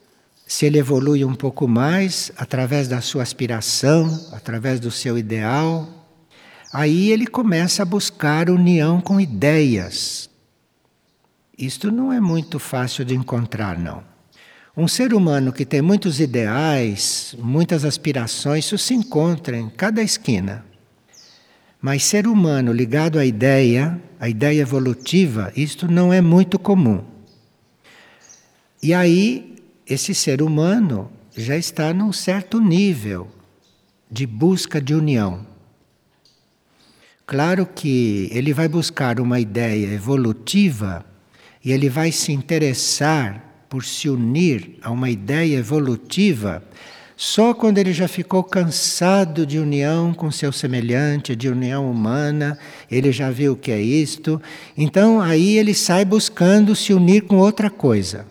se 0.46 0.64
ele 0.64 0.78
evolui 0.78 1.24
um 1.24 1.34
pouco 1.34 1.66
mais 1.66 2.30
através 2.36 2.86
da 2.86 3.00
sua 3.00 3.24
aspiração, 3.24 4.28
através 4.30 4.78
do 4.78 4.92
seu 4.92 5.18
ideal, 5.18 5.88
aí 6.72 7.10
ele 7.10 7.26
começa 7.26 7.82
a 7.82 7.84
buscar 7.84 8.48
união 8.48 9.00
com 9.00 9.20
ideias. 9.20 10.30
Isto 11.58 11.90
não 11.90 12.12
é 12.12 12.20
muito 12.20 12.60
fácil 12.60 13.04
de 13.04 13.16
encontrar, 13.16 13.76
não. 13.76 14.04
Um 14.76 14.86
ser 14.86 15.12
humano 15.12 15.52
que 15.52 15.66
tem 15.66 15.82
muitos 15.82 16.20
ideais, 16.20 17.34
muitas 17.40 17.84
aspirações, 17.84 18.66
isso 18.66 18.78
se 18.78 18.94
encontra 18.94 19.56
em 19.58 19.68
cada 19.68 20.00
esquina. 20.00 20.64
Mas 21.84 22.02
ser 22.02 22.26
humano 22.26 22.72
ligado 22.72 23.18
à 23.18 23.26
ideia, 23.26 24.00
à 24.18 24.26
ideia 24.26 24.62
evolutiva, 24.62 25.52
isto 25.54 25.86
não 25.86 26.10
é 26.10 26.22
muito 26.22 26.58
comum. 26.58 27.04
E 28.82 28.94
aí, 28.94 29.56
esse 29.86 30.14
ser 30.14 30.40
humano 30.40 31.12
já 31.36 31.58
está 31.58 31.92
num 31.92 32.10
certo 32.10 32.58
nível 32.58 33.28
de 34.10 34.24
busca 34.24 34.80
de 34.80 34.94
união. 34.94 35.46
Claro 37.26 37.66
que 37.66 38.30
ele 38.32 38.54
vai 38.54 38.66
buscar 38.66 39.20
uma 39.20 39.38
ideia 39.38 39.92
evolutiva 39.92 41.04
e 41.62 41.70
ele 41.70 41.90
vai 41.90 42.10
se 42.10 42.32
interessar 42.32 43.66
por 43.68 43.84
se 43.84 44.08
unir 44.08 44.78
a 44.80 44.90
uma 44.90 45.10
ideia 45.10 45.58
evolutiva 45.58 46.64
só 47.16 47.54
quando 47.54 47.78
ele 47.78 47.92
já 47.92 48.08
ficou 48.08 48.42
cansado 48.42 49.46
de 49.46 49.58
união 49.58 50.12
com 50.12 50.30
seu 50.32 50.50
semelhante, 50.50 51.36
de 51.36 51.48
união 51.48 51.88
humana, 51.88 52.58
ele 52.90 53.12
já 53.12 53.30
viu 53.30 53.52
o 53.52 53.56
que 53.56 53.70
é 53.70 53.80
isto, 53.80 54.42
então 54.76 55.20
aí 55.20 55.56
ele 55.56 55.74
sai 55.74 56.04
buscando 56.04 56.74
se 56.74 56.92
unir 56.92 57.22
com 57.22 57.36
outra 57.36 57.70
coisa. 57.70 58.26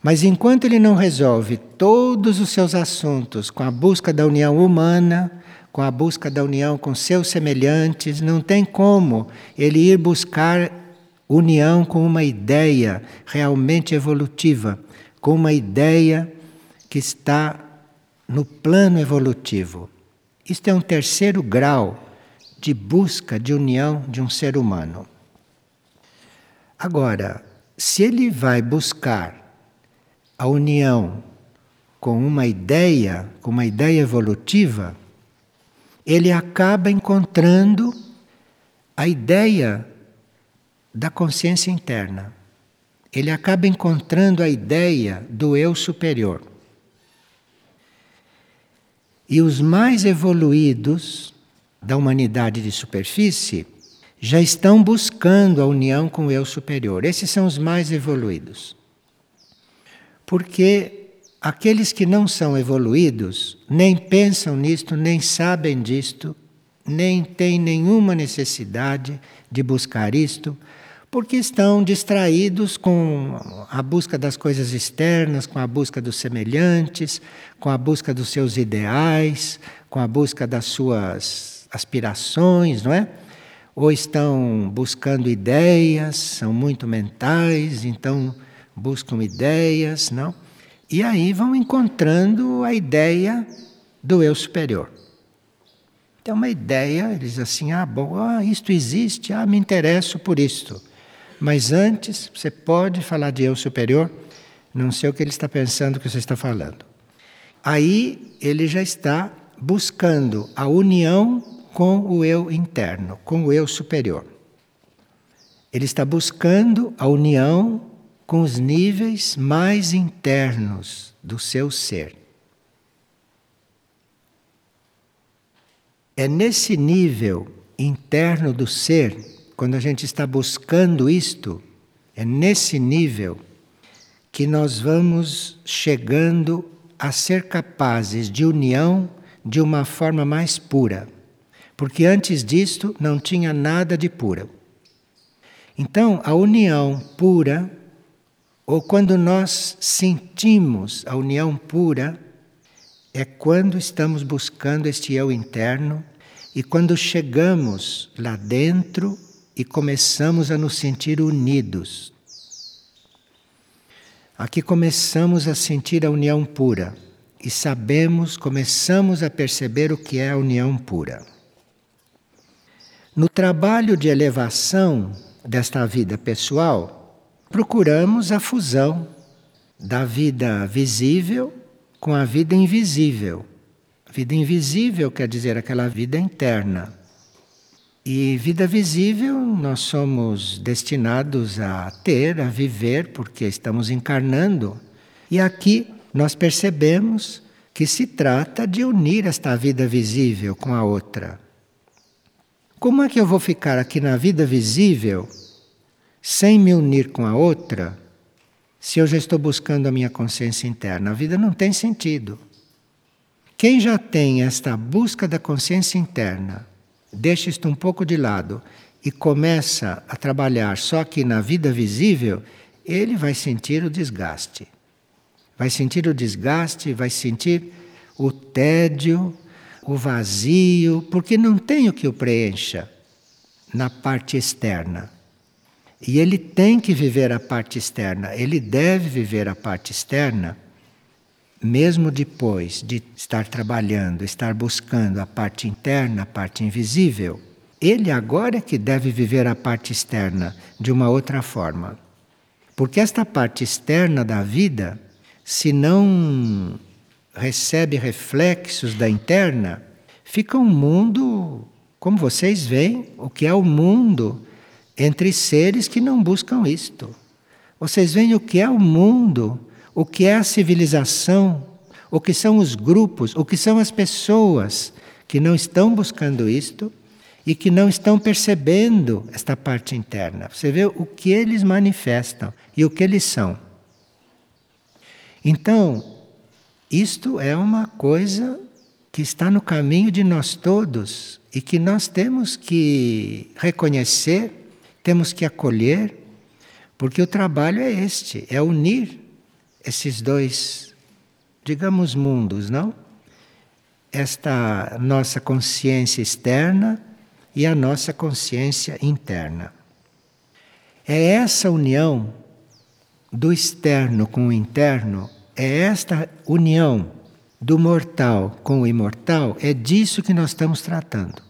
Mas 0.00 0.22
enquanto 0.22 0.64
ele 0.64 0.78
não 0.78 0.94
resolve 0.94 1.56
todos 1.56 2.38
os 2.38 2.50
seus 2.50 2.74
assuntos 2.74 3.50
com 3.50 3.62
a 3.62 3.70
busca 3.70 4.12
da 4.12 4.26
união 4.26 4.58
humana, 4.58 5.30
com 5.72 5.82
a 5.82 5.90
busca 5.90 6.30
da 6.30 6.44
união 6.44 6.78
com 6.78 6.94
seus 6.94 7.28
semelhantes, 7.28 8.20
não 8.20 8.40
tem 8.40 8.64
como 8.64 9.26
ele 9.58 9.90
ir 9.90 9.98
buscar 9.98 10.70
união 11.28 11.84
com 11.84 12.06
uma 12.06 12.22
ideia 12.22 13.02
realmente 13.26 13.94
evolutiva, 13.94 14.78
com 15.20 15.34
uma 15.34 15.52
ideia 15.52 16.30
que 16.94 17.00
está 17.00 17.58
no 18.28 18.44
plano 18.44 19.00
evolutivo. 19.00 19.90
Isto 20.48 20.68
é 20.68 20.72
um 20.72 20.80
terceiro 20.80 21.42
grau 21.42 22.08
de 22.60 22.72
busca 22.72 23.36
de 23.36 23.52
união 23.52 24.04
de 24.06 24.22
um 24.22 24.30
ser 24.30 24.56
humano. 24.56 25.04
Agora, 26.78 27.44
se 27.76 28.04
ele 28.04 28.30
vai 28.30 28.62
buscar 28.62 29.56
a 30.38 30.46
união 30.46 31.20
com 31.98 32.24
uma 32.24 32.46
ideia, 32.46 33.28
com 33.42 33.50
uma 33.50 33.66
ideia 33.66 34.00
evolutiva, 34.00 34.96
ele 36.06 36.30
acaba 36.30 36.92
encontrando 36.92 37.92
a 38.96 39.08
ideia 39.08 39.84
da 40.94 41.10
consciência 41.10 41.72
interna. 41.72 42.32
Ele 43.12 43.32
acaba 43.32 43.66
encontrando 43.66 44.44
a 44.44 44.48
ideia 44.48 45.26
do 45.28 45.56
eu 45.56 45.74
superior. 45.74 46.53
E 49.28 49.40
os 49.40 49.60
mais 49.60 50.04
evoluídos 50.04 51.32
da 51.82 51.96
humanidade 51.96 52.62
de 52.62 52.70
superfície 52.70 53.66
já 54.20 54.40
estão 54.40 54.82
buscando 54.82 55.60
a 55.60 55.66
união 55.66 56.08
com 56.08 56.26
o 56.26 56.30
eu 56.30 56.44
superior. 56.44 57.04
Esses 57.04 57.30
são 57.30 57.46
os 57.46 57.58
mais 57.58 57.92
evoluídos. 57.92 58.74
Porque 60.24 61.10
aqueles 61.40 61.92
que 61.92 62.06
não 62.06 62.26
são 62.26 62.56
evoluídos 62.56 63.58
nem 63.68 63.96
pensam 63.96 64.56
nisto, 64.56 64.96
nem 64.96 65.20
sabem 65.20 65.82
disto, 65.82 66.34
nem 66.86 67.22
têm 67.22 67.58
nenhuma 67.58 68.14
necessidade 68.14 69.20
de 69.50 69.62
buscar 69.62 70.14
isto, 70.14 70.56
porque 71.14 71.36
estão 71.36 71.80
distraídos 71.84 72.76
com 72.76 73.38
a 73.70 73.80
busca 73.84 74.18
das 74.18 74.36
coisas 74.36 74.72
externas, 74.72 75.46
com 75.46 75.60
a 75.60 75.66
busca 75.68 76.02
dos 76.02 76.16
semelhantes, 76.16 77.22
com 77.60 77.70
a 77.70 77.78
busca 77.78 78.12
dos 78.12 78.30
seus 78.30 78.56
ideais, 78.56 79.60
com 79.88 80.00
a 80.00 80.08
busca 80.08 80.44
das 80.44 80.64
suas 80.64 81.68
aspirações, 81.70 82.82
não 82.82 82.92
é? 82.92 83.08
Ou 83.76 83.92
estão 83.92 84.68
buscando 84.74 85.30
ideias, 85.30 86.16
são 86.16 86.52
muito 86.52 86.84
mentais, 86.84 87.84
então 87.84 88.34
buscam 88.74 89.22
ideias, 89.22 90.10
não? 90.10 90.34
E 90.90 91.00
aí 91.00 91.32
vão 91.32 91.54
encontrando 91.54 92.64
a 92.64 92.74
ideia 92.74 93.46
do 94.02 94.20
eu 94.20 94.34
superior. 94.34 94.90
Tem 96.24 96.34
uma 96.34 96.48
ideia, 96.48 97.12
eles 97.12 97.38
assim, 97.38 97.70
ah, 97.70 97.86
bom, 97.86 98.16
ah, 98.16 98.42
isto 98.44 98.72
existe, 98.72 99.32
ah, 99.32 99.46
me 99.46 99.56
interesso 99.56 100.18
por 100.18 100.40
isto. 100.40 100.82
Mas 101.40 101.72
antes, 101.72 102.30
você 102.34 102.50
pode 102.50 103.02
falar 103.02 103.30
de 103.30 103.42
eu 103.42 103.56
superior, 103.56 104.10
não 104.72 104.90
sei 104.90 105.10
o 105.10 105.12
que 105.12 105.22
ele 105.22 105.30
está 105.30 105.48
pensando 105.48 106.00
que 106.00 106.08
você 106.08 106.18
está 106.18 106.36
falando. 106.36 106.84
Aí 107.62 108.36
ele 108.40 108.66
já 108.66 108.82
está 108.82 109.32
buscando 109.58 110.48
a 110.54 110.66
união 110.66 111.40
com 111.72 112.00
o 112.00 112.24
eu 112.24 112.50
interno, 112.50 113.18
com 113.24 113.44
o 113.44 113.52
eu 113.52 113.66
superior. 113.66 114.24
Ele 115.72 115.84
está 115.84 116.04
buscando 116.04 116.94
a 116.98 117.06
união 117.06 117.80
com 118.26 118.40
os 118.40 118.58
níveis 118.58 119.36
mais 119.36 119.92
internos 119.92 121.14
do 121.22 121.38
seu 121.38 121.70
ser. 121.70 122.14
É 126.16 126.28
nesse 126.28 126.76
nível 126.76 127.52
interno 127.76 128.52
do 128.52 128.66
ser 128.66 129.33
quando 129.56 129.74
a 129.74 129.80
gente 129.80 130.04
está 130.04 130.26
buscando 130.26 131.08
isto, 131.08 131.62
é 132.16 132.24
nesse 132.24 132.78
nível 132.78 133.38
que 134.32 134.46
nós 134.46 134.80
vamos 134.80 135.60
chegando 135.64 136.68
a 136.98 137.12
ser 137.12 137.44
capazes 137.48 138.30
de 138.30 138.44
união 138.44 139.08
de 139.44 139.60
uma 139.60 139.84
forma 139.84 140.24
mais 140.24 140.58
pura. 140.58 141.06
Porque 141.76 142.04
antes 142.04 142.42
disto 142.44 142.94
não 142.98 143.18
tinha 143.18 143.52
nada 143.52 143.96
de 143.96 144.08
pura. 144.08 144.48
Então, 145.76 146.20
a 146.24 146.34
união 146.34 147.00
pura, 147.16 147.70
ou 148.66 148.80
quando 148.80 149.18
nós 149.18 149.76
sentimos 149.80 151.04
a 151.06 151.16
união 151.16 151.56
pura, 151.56 152.18
é 153.12 153.24
quando 153.24 153.78
estamos 153.78 154.22
buscando 154.22 154.86
este 154.86 155.14
eu 155.14 155.30
interno 155.30 156.04
e 156.54 156.62
quando 156.62 156.96
chegamos 156.96 158.10
lá 158.18 158.36
dentro 158.36 159.18
e 159.56 159.64
começamos 159.64 160.50
a 160.50 160.58
nos 160.58 160.76
sentir 160.76 161.20
unidos. 161.20 162.12
Aqui 164.36 164.60
começamos 164.60 165.46
a 165.46 165.54
sentir 165.54 166.04
a 166.04 166.10
união 166.10 166.44
pura 166.44 166.94
e 167.42 167.48
sabemos, 167.48 168.36
começamos 168.36 169.22
a 169.22 169.30
perceber 169.30 169.92
o 169.92 169.98
que 169.98 170.18
é 170.18 170.30
a 170.30 170.36
união 170.36 170.76
pura. 170.76 171.24
No 173.14 173.28
trabalho 173.28 173.96
de 173.96 174.08
elevação 174.08 175.12
desta 175.44 175.86
vida 175.86 176.18
pessoal, 176.18 177.22
procuramos 177.48 178.32
a 178.32 178.40
fusão 178.40 179.06
da 179.78 180.04
vida 180.04 180.66
visível 180.66 181.52
com 182.00 182.12
a 182.12 182.24
vida 182.24 182.56
invisível. 182.56 183.44
A 184.04 184.10
vida 184.10 184.34
invisível 184.34 185.12
quer 185.12 185.28
dizer 185.28 185.56
aquela 185.56 185.88
vida 185.88 186.18
interna 186.18 187.03
e 188.06 188.36
vida 188.36 188.66
visível 188.66 189.40
nós 189.40 189.80
somos 189.80 190.58
destinados 190.58 191.58
a 191.58 191.90
ter, 191.90 192.38
a 192.38 192.48
viver, 192.48 193.12
porque 193.12 193.46
estamos 193.46 193.88
encarnando. 193.88 194.78
E 195.30 195.40
aqui 195.40 195.88
nós 196.12 196.34
percebemos 196.34 197.42
que 197.72 197.86
se 197.86 198.06
trata 198.06 198.66
de 198.66 198.84
unir 198.84 199.26
esta 199.26 199.56
vida 199.56 199.86
visível 199.88 200.54
com 200.54 200.74
a 200.74 200.84
outra. 200.84 201.40
Como 202.78 203.02
é 203.02 203.08
que 203.08 203.18
eu 203.18 203.26
vou 203.26 203.40
ficar 203.40 203.78
aqui 203.78 204.02
na 204.02 204.18
vida 204.18 204.44
visível 204.44 205.26
sem 206.20 206.58
me 206.58 206.74
unir 206.74 207.10
com 207.10 207.24
a 207.24 207.34
outra, 207.34 207.98
se 208.78 209.00
eu 209.00 209.06
já 209.06 209.16
estou 209.16 209.38
buscando 209.38 209.86
a 209.86 209.92
minha 209.92 210.10
consciência 210.10 210.68
interna? 210.68 211.12
A 211.12 211.14
vida 211.14 211.38
não 211.38 211.54
tem 211.54 211.72
sentido. 211.72 212.38
Quem 213.56 213.80
já 213.80 213.96
tem 213.96 214.42
esta 214.42 214.76
busca 214.76 215.26
da 215.26 215.38
consciência 215.38 215.96
interna, 215.96 216.66
deixa 217.14 217.50
isto 217.50 217.68
um 217.68 217.74
pouco 217.74 218.04
de 218.04 218.16
lado 218.16 218.60
e 219.04 219.10
começa 219.10 220.02
a 220.08 220.16
trabalhar 220.16 220.76
só 220.78 221.00
aqui 221.00 221.24
na 221.24 221.40
vida 221.40 221.72
visível, 221.72 222.42
ele 222.84 223.16
vai 223.16 223.34
sentir 223.34 223.84
o 223.84 223.90
desgaste. 223.90 224.66
Vai 225.56 225.70
sentir 225.70 226.06
o 226.06 226.14
desgaste, 226.14 226.92
vai 226.92 227.10
sentir 227.10 227.72
o 228.18 228.32
tédio, 228.32 229.36
o 229.82 229.96
vazio, 229.96 231.02
porque 231.10 231.36
não 231.36 231.58
tem 231.58 231.88
o 231.88 231.92
que 231.92 232.08
o 232.08 232.12
preencha 232.12 232.90
na 233.72 233.90
parte 233.90 234.36
externa. 234.36 235.10
E 236.06 236.18
ele 236.18 236.38
tem 236.38 236.80
que 236.80 236.92
viver 236.92 237.32
a 237.32 237.40
parte 237.40 237.78
externa, 237.78 238.34
ele 238.34 238.60
deve 238.60 239.08
viver 239.08 239.48
a 239.48 239.54
parte 239.54 239.92
externa, 239.92 240.56
mesmo 241.64 242.10
depois 242.10 242.82
de 242.86 243.02
estar 243.16 243.46
trabalhando, 243.46 244.22
estar 244.22 244.52
buscando 244.52 245.18
a 245.18 245.26
parte 245.26 245.66
interna, 245.66 246.22
a 246.22 246.26
parte 246.26 246.62
invisível. 246.62 247.40
Ele 247.80 248.10
agora 248.10 248.58
é 248.58 248.60
que 248.60 248.76
deve 248.76 249.10
viver 249.10 249.46
a 249.46 249.54
parte 249.54 249.90
externa 249.90 250.54
de 250.78 250.92
uma 250.92 251.08
outra 251.08 251.40
forma. 251.40 251.98
Porque 252.76 253.00
esta 253.00 253.24
parte 253.24 253.64
externa 253.64 254.22
da 254.22 254.42
vida, 254.42 255.00
se 255.42 255.72
não 255.72 256.78
recebe 257.34 257.96
reflexos 257.96 258.92
da 258.92 259.08
interna, 259.08 259.82
fica 260.22 260.58
um 260.58 260.68
mundo, 260.68 261.66
como 261.98 262.18
vocês 262.18 262.66
veem, 262.66 263.08
o 263.16 263.30
que 263.30 263.46
é 263.46 263.54
o 263.54 263.62
mundo 263.62 264.42
entre 264.98 265.32
seres 265.32 265.88
que 265.88 266.00
não 266.00 266.22
buscam 266.22 266.68
isto. 266.68 267.08
Vocês 267.80 268.12
veem 268.12 268.34
o 268.34 268.40
que 268.40 268.60
é 268.60 268.68
o 268.68 268.78
mundo, 268.78 269.58
o 269.94 270.04
que 270.04 270.24
é 270.24 270.36
a 270.36 270.42
civilização, 270.42 271.66
o 272.10 272.20
que 272.20 272.34
são 272.34 272.58
os 272.58 272.74
grupos, 272.74 273.34
o 273.36 273.44
que 273.44 273.56
são 273.56 273.78
as 273.78 273.90
pessoas 273.90 274.92
que 275.28 275.40
não 275.40 275.54
estão 275.54 275.94
buscando 275.94 276.48
isto 276.48 276.92
e 277.46 277.54
que 277.54 277.70
não 277.70 277.88
estão 277.88 278.18
percebendo 278.18 279.28
esta 279.32 279.56
parte 279.56 279.94
interna. 279.94 280.50
Você 280.52 280.72
vê 280.72 280.86
o 280.86 281.06
que 281.06 281.32
eles 281.32 281.62
manifestam 281.62 282.52
e 282.76 282.84
o 282.84 282.90
que 282.90 283.04
eles 283.04 283.24
são. 283.24 283.58
Então, 285.44 286.02
isto 286.90 287.38
é 287.38 287.54
uma 287.54 287.86
coisa 287.86 288.58
que 289.12 289.22
está 289.22 289.50
no 289.50 289.60
caminho 289.60 290.10
de 290.10 290.24
nós 290.24 290.54
todos 290.54 291.40
e 291.54 291.60
que 291.60 291.78
nós 291.78 292.08
temos 292.08 292.56
que 292.56 293.50
reconhecer 293.56 294.64
temos 295.04 295.34
que 295.34 295.44
acolher, 295.44 296.16
porque 296.96 297.20
o 297.20 297.26
trabalho 297.26 297.82
é 297.82 297.92
este, 297.92 298.46
é 298.48 298.60
unir 298.62 299.20
esses 299.84 300.22
dois, 300.22 300.94
digamos, 301.64 302.14
mundos, 302.14 302.70
não? 302.70 302.94
Esta 304.10 304.96
nossa 305.00 305.40
consciência 305.40 306.22
externa 306.22 307.02
e 307.54 307.66
a 307.66 307.74
nossa 307.74 308.12
consciência 308.12 308.98
interna. 309.02 309.72
É 311.06 311.22
essa 311.32 311.70
união 311.70 312.32
do 313.32 313.52
externo 313.52 314.26
com 314.26 314.48
o 314.48 314.52
interno, 314.52 315.28
é 315.56 315.80
esta 315.80 316.30
união 316.46 317.10
do 317.60 317.78
mortal 317.78 318.58
com 318.62 318.82
o 318.82 318.86
imortal, 318.86 319.56
é 319.60 319.74
disso 319.74 320.22
que 320.22 320.32
nós 320.32 320.50
estamos 320.50 320.80
tratando. 320.80 321.42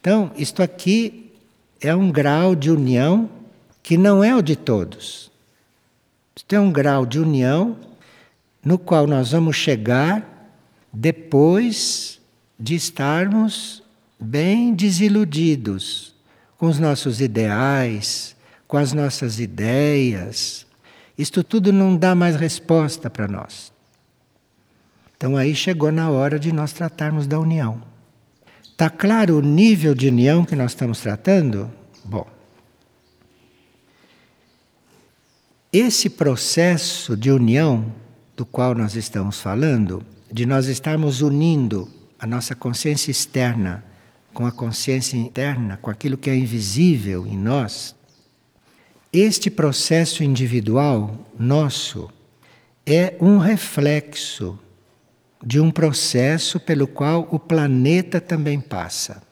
Então, 0.00 0.30
isto 0.36 0.62
aqui 0.62 1.32
é 1.80 1.94
um 1.94 2.10
grau 2.10 2.54
de 2.54 2.70
união 2.70 3.28
que 3.82 3.96
não 3.96 4.22
é 4.22 4.34
o 4.34 4.42
de 4.42 4.56
todos. 4.56 5.31
É 6.50 6.60
um 6.60 6.70
grau 6.70 7.06
de 7.06 7.18
união 7.18 7.76
no 8.64 8.78
qual 8.78 9.06
nós 9.06 9.32
vamos 9.32 9.56
chegar 9.56 10.50
depois 10.92 12.20
de 12.58 12.74
estarmos 12.74 13.82
bem 14.20 14.74
desiludidos 14.74 16.14
com 16.56 16.66
os 16.66 16.78
nossos 16.78 17.20
ideais, 17.20 18.36
com 18.68 18.76
as 18.76 18.92
nossas 18.92 19.40
ideias. 19.40 20.66
Isto 21.18 21.42
tudo 21.42 21.72
não 21.72 21.96
dá 21.96 22.14
mais 22.14 22.36
resposta 22.36 23.10
para 23.10 23.26
nós. 23.26 23.72
Então 25.16 25.36
aí 25.36 25.54
chegou 25.54 25.90
na 25.90 26.10
hora 26.10 26.38
de 26.38 26.52
nós 26.52 26.72
tratarmos 26.72 27.26
da 27.26 27.38
união. 27.38 27.82
Está 28.62 28.88
claro 28.90 29.38
o 29.38 29.42
nível 29.42 29.94
de 29.94 30.08
união 30.08 30.44
que 30.44 30.56
nós 30.56 30.72
estamos 30.72 31.00
tratando? 31.00 31.70
Bom. 32.04 32.26
Esse 35.72 36.10
processo 36.10 37.16
de 37.16 37.30
união 37.30 37.94
do 38.36 38.44
qual 38.44 38.74
nós 38.74 38.94
estamos 38.94 39.40
falando, 39.40 40.04
de 40.30 40.44
nós 40.44 40.66
estarmos 40.66 41.22
unindo 41.22 41.88
a 42.18 42.26
nossa 42.26 42.54
consciência 42.54 43.10
externa 43.10 43.82
com 44.34 44.44
a 44.44 44.52
consciência 44.52 45.16
interna, 45.16 45.78
com 45.78 45.90
aquilo 45.90 46.18
que 46.18 46.28
é 46.28 46.36
invisível 46.36 47.26
em 47.26 47.38
nós, 47.38 47.96
este 49.10 49.50
processo 49.50 50.22
individual 50.22 51.18
nosso 51.38 52.10
é 52.84 53.14
um 53.18 53.38
reflexo 53.38 54.58
de 55.42 55.58
um 55.58 55.70
processo 55.70 56.60
pelo 56.60 56.86
qual 56.86 57.26
o 57.30 57.38
planeta 57.38 58.20
também 58.20 58.60
passa. 58.60 59.22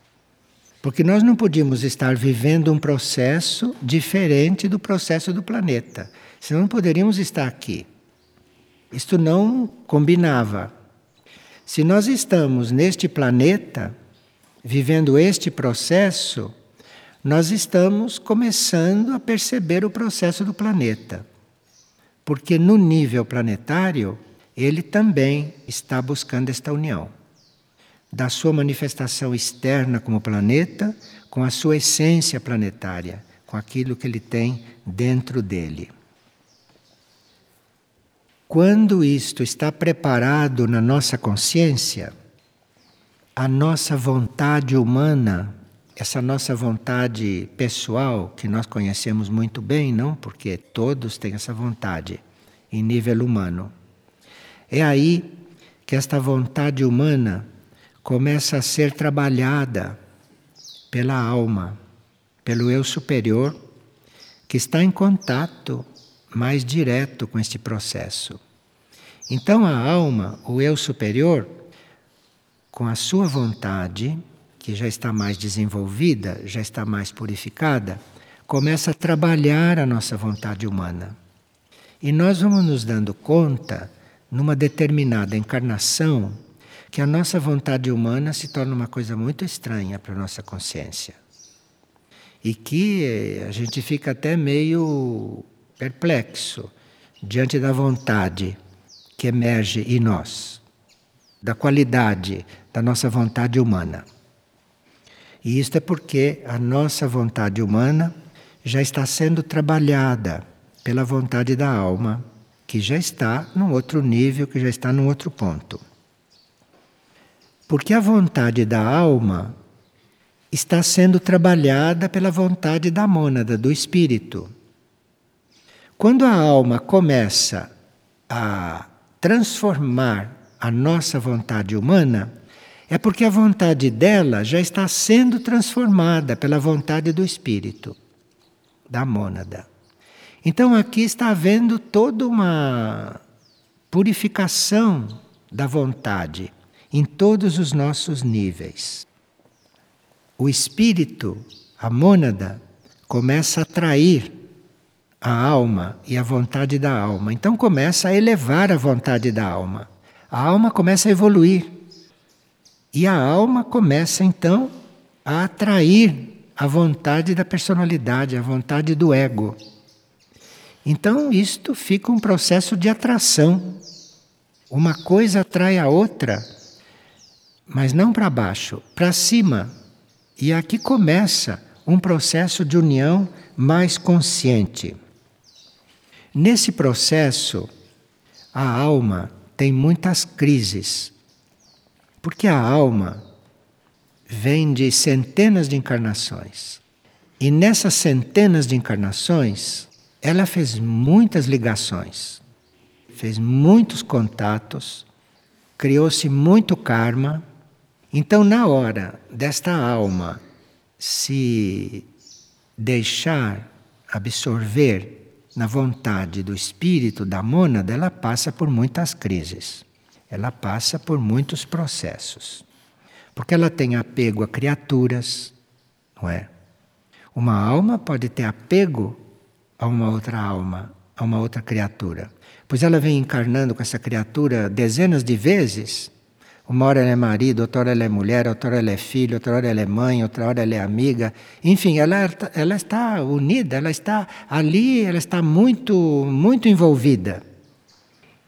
Porque 0.81 1.05
nós 1.05 1.23
não 1.23 1.37
podíamos 1.37 1.85
estar 1.85 2.17
vivendo 2.17 2.73
um 2.73 2.79
processo 2.79 3.77
diferente 3.83 4.67
do 4.67 4.79
processo 4.79 5.33
do 5.35 5.43
planeta, 5.43 6.11
senão 6.41 6.63
não 6.63 6.69
poderíamos 6.69 7.19
estar 7.19 7.47
aqui. 7.47 7.87
Isto 8.91 9.19
não 9.19 9.69
combinava. 9.87 10.73
Se 11.65 11.85
nós 11.85 12.09
estamos 12.09 12.73
neste 12.73 13.07
planeta, 13.09 13.95
vivendo 14.65 15.17
este 15.19 15.51
processo, 15.51 16.53
nós 17.23 17.51
estamos 17.51 18.19
começando 18.19 19.13
a 19.13 19.21
perceber 19.21 19.85
o 19.85 19.91
processo 19.91 20.45
do 20.45 20.55
planeta. 20.55 21.25
Porque 22.25 22.59
no 22.59 22.77
nível 22.77 23.25
planetário, 23.25 24.19
ele 24.57 24.83
também 24.83 25.55
está 25.69 26.03
buscando 26.03 26.49
esta 26.49 26.73
união 26.73 27.21
da 28.13 28.29
sua 28.29 28.53
manifestação 28.53 29.35
externa 29.35 30.01
como 30.01 30.21
planeta 30.21 30.97
com 31.29 31.45
a 31.45 31.51
sua 31.51 31.77
essência 31.77 32.41
planetária, 32.41 33.25
com 33.47 33.57
aquilo 33.57 33.95
que 33.95 34.07
ele 34.07 34.19
tem 34.19 34.65
dentro 34.85 35.41
dele. 35.41 35.89
Quando 38.51 39.05
isto 39.05 39.45
está 39.45 39.71
preparado 39.71 40.67
na 40.67 40.81
nossa 40.81 41.17
consciência, 41.17 42.13
a 43.35 43.47
nossa 43.47 43.97
vontade 43.97 44.77
humana, 44.77 45.55
essa 45.95 46.21
nossa 46.21 46.53
vontade 46.55 47.49
pessoal, 47.57 48.35
que 48.37 48.49
nós 48.49 48.67
conhecemos 48.67 49.29
muito 49.29 49.63
bem, 49.63 49.93
não? 49.93 50.17
Porque 50.17 50.57
todos 50.57 51.17
têm 51.17 51.35
essa 51.35 51.55
vontade 51.55 52.19
em 52.73 52.83
nível 52.83 53.25
humano 53.25 53.71
é 54.69 54.83
aí 54.83 55.33
que 55.87 55.95
esta 55.95 56.19
vontade 56.19 56.85
humana 56.85 57.47
começa 58.03 58.57
a 58.57 58.63
ser 58.63 58.93
trabalhada 58.93 59.97
pela 60.91 61.15
alma, 61.15 61.79
pelo 62.45 62.69
eu 62.69 62.83
superior, 62.83 63.55
que 64.49 64.57
está 64.57 64.83
em 64.83 64.91
contato 64.91 65.87
mais 66.35 66.65
direto 66.65 67.27
com 67.27 67.39
este 67.39 67.59
processo. 67.59 68.39
Então 69.31 69.65
a 69.65 69.77
alma, 69.77 70.39
o 70.45 70.61
eu 70.61 70.77
superior, 70.77 71.47
com 72.71 72.87
a 72.87 72.95
sua 72.95 73.27
vontade, 73.27 74.19
que 74.59 74.75
já 74.75 74.87
está 74.87 75.13
mais 75.13 75.37
desenvolvida, 75.37 76.41
já 76.45 76.61
está 76.61 76.85
mais 76.85 77.13
purificada, 77.13 78.01
começa 78.47 78.91
a 78.91 78.95
trabalhar 78.95 79.79
a 79.79 79.87
nossa 79.87 80.17
vontade 80.17 80.67
humana. 80.67 81.17
E 82.03 82.13
nós 82.13 82.41
vamos 82.41 82.65
nos 82.65 82.85
dando 82.85 83.13
conta 83.13 83.91
numa 84.31 84.57
determinada 84.57 85.37
encarnação 85.37 86.33
que 86.91 87.01
a 87.01 87.07
nossa 87.07 87.39
vontade 87.39 87.91
humana 87.91 88.33
se 88.33 88.49
torna 88.49 88.75
uma 88.75 88.89
coisa 88.89 89.17
muito 89.17 89.45
estranha 89.45 89.99
para 89.99 90.15
a 90.15 90.19
nossa 90.19 90.43
consciência. 90.43 91.15
E 92.43 92.55
que 92.55 93.05
eh, 93.05 93.47
a 93.47 93.53
gente 93.53 93.81
fica 93.83 94.11
até 94.13 94.37
meio 94.37 95.45
perplexo 95.81 96.71
diante 97.23 97.59
da 97.59 97.73
vontade 97.73 98.55
que 99.17 99.29
emerge 99.29 99.81
em 99.81 99.99
nós, 99.99 100.61
da 101.43 101.55
qualidade 101.55 102.45
da 102.71 102.83
nossa 102.83 103.09
vontade 103.09 103.59
humana. 103.59 104.05
E 105.43 105.59
isto 105.59 105.77
é 105.77 105.81
porque 105.81 106.43
a 106.45 106.59
nossa 106.59 107.09
vontade 107.09 107.63
humana 107.63 108.15
já 108.63 108.83
está 108.83 109.07
sendo 109.07 109.43
trabalhada 109.43 110.47
pela 110.85 111.03
vontade 111.03 111.57
da 111.57 111.71
alma 111.71 112.23
que 112.67 112.79
já 112.79 112.99
está 112.99 113.47
num 113.57 113.73
outro 113.73 114.03
nível, 114.03 114.47
que 114.47 114.61
já 114.61 114.69
está 114.69 114.93
num 114.93 115.07
outro 115.07 115.31
ponto. 115.31 115.81
Porque 117.67 117.95
a 117.95 118.01
vontade 118.01 118.67
da 118.67 118.85
alma 118.85 119.57
está 120.53 120.83
sendo 120.83 121.19
trabalhada 121.19 122.07
pela 122.07 122.31
vontade 122.31 122.91
da 122.91 123.09
mônada, 123.09 123.57
do 123.57 123.73
espírito. 123.73 124.60
Quando 126.01 126.25
a 126.25 126.33
alma 126.33 126.79
começa 126.79 127.71
a 128.27 128.87
transformar 129.21 130.35
a 130.59 130.71
nossa 130.71 131.21
vontade 131.21 131.77
humana, 131.77 132.33
é 132.89 132.97
porque 132.97 133.23
a 133.23 133.29
vontade 133.29 133.91
dela 133.91 134.43
já 134.43 134.59
está 134.59 134.89
sendo 134.89 135.41
transformada 135.41 136.35
pela 136.35 136.59
vontade 136.59 137.13
do 137.13 137.23
espírito, 137.23 137.95
da 138.89 139.05
mônada. 139.05 139.67
Então 140.43 140.75
aqui 140.75 141.03
está 141.03 141.29
havendo 141.29 141.79
toda 141.79 142.27
uma 142.27 143.21
purificação 143.91 145.07
da 145.53 145.67
vontade 145.67 146.51
em 146.91 147.05
todos 147.05 147.59
os 147.59 147.75
nossos 147.75 148.23
níveis. 148.23 149.07
O 150.39 150.49
espírito, 150.49 151.37
a 151.79 151.91
mônada, 151.91 152.59
começa 153.07 153.61
a 153.61 153.65
atrair 153.65 154.40
a 155.21 155.33
alma 155.33 155.99
e 156.07 156.17
a 156.17 156.23
vontade 156.23 156.79
da 156.79 156.99
alma. 156.99 157.33
Então 157.33 157.57
começa 157.57 158.09
a 158.09 158.15
elevar 158.15 158.73
a 158.73 158.77
vontade 158.77 159.31
da 159.31 159.47
alma. 159.47 159.89
A 160.31 160.41
alma 160.41 160.71
começa 160.71 161.09
a 161.09 161.13
evoluir. 161.13 161.67
E 162.93 163.07
a 163.07 163.15
alma 163.15 163.63
começa 163.63 164.25
então 164.25 164.71
a 165.25 165.45
atrair 165.45 166.49
a 166.57 166.67
vontade 166.67 167.35
da 167.35 167.45
personalidade, 167.45 168.37
a 168.37 168.43
vontade 168.43 168.95
do 168.95 169.13
ego. 169.13 169.57
Então 170.85 171.31
isto 171.31 171.75
fica 171.75 172.11
um 172.11 172.19
processo 172.19 172.77
de 172.77 172.89
atração. 172.89 173.75
Uma 174.71 174.95
coisa 174.95 175.41
atrai 175.41 175.79
a 175.79 175.89
outra, 175.89 176.43
mas 177.67 177.93
não 177.93 178.13
para 178.13 178.31
baixo, 178.31 178.83
para 178.95 179.13
cima. 179.13 179.71
E 180.41 180.53
aqui 180.53 180.79
começa 180.79 181.63
um 181.87 181.99
processo 181.99 182.65
de 182.65 182.79
união 182.79 183.29
mais 183.57 183.99
consciente. 183.99 184.97
Nesse 186.35 186.71
processo, 186.71 187.69
a 188.55 188.69
alma 188.69 189.31
tem 189.57 189.73
muitas 189.73 190.25
crises, 190.25 191.13
porque 192.23 192.47
a 192.47 192.59
alma 192.59 193.23
vem 194.29 194.73
de 194.73 194.93
centenas 194.93 195.69
de 195.69 195.75
encarnações. 195.75 196.81
E 197.41 197.51
nessas 197.51 197.95
centenas 197.95 198.67
de 198.67 198.77
encarnações, 198.77 199.89
ela 200.23 200.47
fez 200.47 200.79
muitas 200.79 201.47
ligações, 201.47 202.41
fez 203.13 203.37
muitos 203.37 204.01
contatos, 204.01 205.05
criou-se 205.77 206.29
muito 206.29 206.77
karma. 206.77 207.43
Então, 208.13 208.45
na 208.45 208.69
hora 208.69 209.19
desta 209.31 209.73
alma 209.73 210.41
se 210.97 212.05
deixar 212.79 213.69
absorver 214.13 215.20
na 215.57 215.67
vontade 215.67 216.43
do 216.43 216.55
espírito 216.55 217.25
da 217.25 217.43
mônada, 217.43 217.93
ela 217.93 218.11
passa 218.11 218.53
por 218.53 218.71
muitas 218.71 219.15
crises. 219.15 219.85
Ela 220.31 220.53
passa 220.53 220.99
por 220.99 221.19
muitos 221.19 221.65
processos. 221.65 222.65
Porque 223.35 223.55
ela 223.55 223.69
tem 223.69 223.97
apego 223.97 224.45
a 224.45 224.49
criaturas, 224.49 225.53
não 226.21 226.29
é? 226.29 226.49
Uma 227.35 227.59
alma 227.59 227.99
pode 227.99 228.29
ter 228.29 228.45
apego 228.45 229.19
a 229.79 229.87
uma 229.87 230.11
outra 230.11 230.39
alma, 230.39 230.93
a 231.17 231.25
uma 231.25 231.39
outra 231.39 231.63
criatura. 231.63 232.31
Pois 232.69 232.83
ela 232.83 233.01
vem 233.01 233.19
encarnando 233.19 233.75
com 233.75 233.83
essa 233.83 233.99
criatura 233.99 234.69
dezenas 234.69 235.25
de 235.25 235.37
vezes. 235.37 236.11
Uma 236.71 236.87
hora 236.87 237.01
ela 237.01 237.11
é 237.11 237.17
marido, 237.17 237.61
outra 237.63 237.81
hora 237.81 237.91
ela 237.91 238.05
é 238.05 238.09
mulher, 238.09 238.47
outra 238.47 238.71
hora 238.71 238.79
ela 238.79 238.93
é 238.93 238.97
filho, 238.97 239.35
outra 239.35 239.57
hora 239.57 239.67
ela 239.67 239.81
é 239.81 239.87
mãe, 239.87 240.23
outra 240.23 240.47
hora 240.47 240.63
ela 240.63 240.73
é 240.73 240.81
amiga. 240.81 241.35
Enfim, 241.65 241.99
ela, 241.99 242.31
ela 242.55 242.77
está 242.77 243.21
unida, 243.25 243.79
ela 243.79 243.91
está 243.91 244.29
ali, 244.49 245.03
ela 245.03 245.19
está 245.19 245.43
muito, 245.43 245.97
muito 246.31 246.69
envolvida. 246.69 247.43